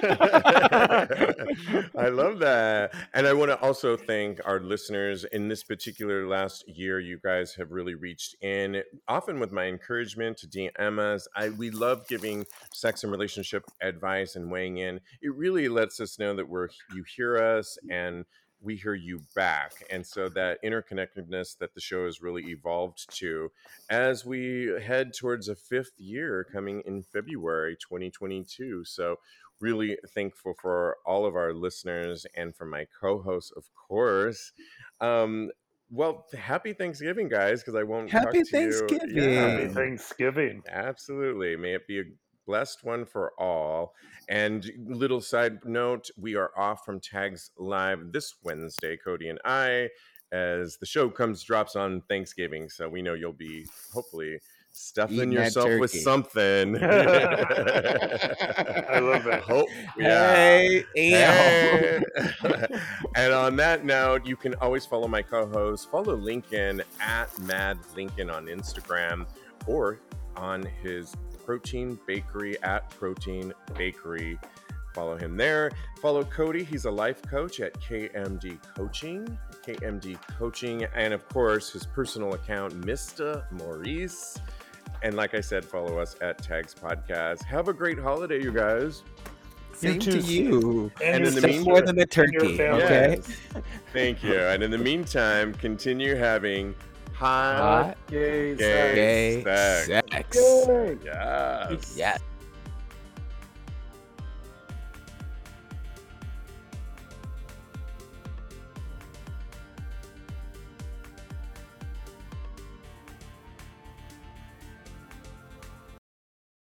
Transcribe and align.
I 1.98 2.10
love 2.10 2.40
that. 2.40 2.94
And 3.14 3.28
I 3.28 3.34
want 3.34 3.52
to 3.52 3.60
also 3.60 3.98
thank 3.98 4.40
our 4.46 4.60
listeners 4.60 5.26
in 5.26 5.48
this 5.48 5.64
particular 5.64 6.28
last 6.28 6.64
year. 6.68 7.00
You 7.00 7.20
guys 7.24 7.54
have 7.56 7.72
really 7.72 7.96
reached 7.96 8.36
in, 8.42 8.82
often 9.08 9.40
with 9.40 9.52
my 9.52 9.66
encouragement 9.66 10.38
to 10.38 10.48
DM 10.48 11.00
us. 11.00 11.28
I, 11.36 11.50
we 11.50 11.70
love 11.72 12.08
giving 12.08 12.46
sex 12.74 13.04
and 13.04 13.12
relationship 13.12 13.64
advice 13.82 14.36
and 14.36 14.52
weighing 14.52 14.78
in. 14.78 15.00
It 15.22 15.36
really 15.36 15.68
lets 15.68 16.00
us 16.00 16.20
know 16.20 16.36
that 16.36 16.48
we're 16.48 16.70
you 16.94 17.04
hear 17.16 17.38
us 17.38 17.78
and 17.90 18.26
we 18.66 18.76
hear 18.76 18.96
you 18.96 19.22
back. 19.36 19.84
And 19.90 20.06
so 20.06 20.28
that 20.30 20.64
interconnectedness 20.64 21.58
that 21.60 21.74
the 21.74 21.82
show 21.82 22.06
has 22.06 22.22
really 22.22 22.50
evolved 22.50 23.06
to 23.18 23.52
as 23.90 24.26
we 24.26 24.72
head 24.84 25.14
towards 25.14 25.48
a 25.48 25.56
fifth 25.56 25.94
year 25.98 26.46
coming 26.52 26.82
in 26.86 27.04
February 27.04 27.78
2022. 27.80 28.84
So 28.84 29.20
really 29.62 29.98
thankful 30.10 30.54
for 30.62 30.98
all 31.06 31.26
of 31.26 31.36
our 31.36 31.54
listeners 31.54 32.26
and 32.36 32.56
for 32.56 32.66
my 32.66 32.86
co-hosts, 33.00 33.52
of 33.56 33.64
course. 33.76 34.52
Um, 35.00 35.52
well, 35.92 36.26
happy 36.38 36.74
Thanksgiving, 36.74 37.30
guys, 37.30 37.62
because 37.62 37.76
I 37.76 37.84
won't 37.84 38.10
happy 38.10 38.44
Thanksgiving. 38.44 39.16
Yeah. 39.16 39.50
Happy 39.50 39.68
Thanksgiving. 39.68 40.64
Absolutely. 40.68 41.56
May 41.56 41.76
it 41.76 41.88
be 41.88 42.00
a 42.00 42.04
blessed 42.46 42.84
one 42.84 43.06
for 43.06 43.34
all. 43.40 43.94
And 44.30 44.70
little 44.88 45.22
side 45.22 45.64
note, 45.66 46.10
we 46.18 46.36
are 46.36 46.52
off 46.58 46.86
from 46.86 47.00
Tags 47.00 47.52
Live 47.58 48.12
this 48.12 48.36
Wednesday, 48.44 48.98
Cody 48.98 49.30
and 49.30 49.40
I, 49.46 49.90
as 50.32 50.78
the 50.78 50.86
show 50.86 51.10
comes 51.10 51.44
drops 51.44 51.76
on 51.76 52.02
Thanksgiving. 52.10 52.70
So 52.70 52.90
we 52.90 53.02
know 53.02 53.14
you'll 53.14 53.34
be 53.34 53.66
hopefully 53.94 54.40
stuffing 54.76 55.16
Eating 55.18 55.32
yourself 55.32 55.80
with 55.80 55.92
something. 55.92 56.76
I 56.84 56.90
love 59.00 59.24
that. 59.24 59.44
Hope, 59.44 59.70
yeah. 59.98 60.36
Hey, 60.36 60.84
hey. 60.96 62.04
and 63.16 63.34
on 63.34 63.56
that 63.56 63.86
note, 63.86 64.26
you 64.26 64.36
can 64.36 64.54
always 64.56 64.86
follow 64.86 65.08
my 65.08 65.22
co-host. 65.22 65.90
Follow 65.90 66.16
Lincoln 66.16 66.82
at 67.00 67.38
Mad 67.40 67.78
Lincoln 67.96 68.30
on 68.30 68.48
Instagram 68.48 69.26
or 69.66 70.02
on 70.36 70.64
his 70.84 71.16
Protein 71.46 72.00
Bakery 72.08 72.62
at 72.64 72.90
Protein 72.90 73.54
Bakery. 73.78 74.40
Follow 74.94 75.18
him 75.18 75.36
there. 75.36 75.72
Follow 76.02 76.24
Cody. 76.24 76.64
He's 76.64 76.86
a 76.86 76.92
life 76.92 77.22
coach 77.22 77.60
at 77.60 77.74
KMD 77.80 78.58
Coaching. 78.76 79.38
KMD 79.66 80.18
Coaching, 80.38 80.86
and 80.96 81.14
of 81.14 81.28
course 81.28 81.72
his 81.72 81.86
personal 81.86 82.34
account, 82.34 82.80
Mr. 82.82 83.44
Maurice. 83.52 84.38
And 85.04 85.16
like 85.16 85.34
I 85.34 85.42
said, 85.42 85.66
follow 85.66 85.98
us 85.98 86.16
at 86.22 86.42
Tags 86.42 86.74
Podcast. 86.74 87.44
Have 87.44 87.68
a 87.68 87.74
great 87.74 88.00
holiday, 88.00 88.42
you 88.42 88.52
guys. 88.52 89.04
Same 89.74 90.00
too, 90.00 90.12
to 90.12 90.20
you. 90.20 90.92
And 91.04 91.26
in 91.26 91.36
the 91.36 91.42
meantime- 91.42 91.64
more 91.64 91.82
than 91.82 91.96
the 91.96 92.06
turkey. 92.06 92.38
Okay. 92.62 93.18
Yes. 93.20 93.38
Thank 93.92 94.24
you. 94.24 94.36
And 94.38 94.64
in 94.64 94.72
the 94.72 94.78
meantime, 94.78 95.54
continue 95.56 96.16
having 96.16 96.74
hot, 97.16 97.58
Hot 97.58 97.98
gay, 98.08 98.56
Gay 98.56 99.44
sex. 99.44 99.88
sex. 99.88 100.38
Yay. 100.38 100.98
Yes. 101.04 101.94
Yes. 101.96 102.20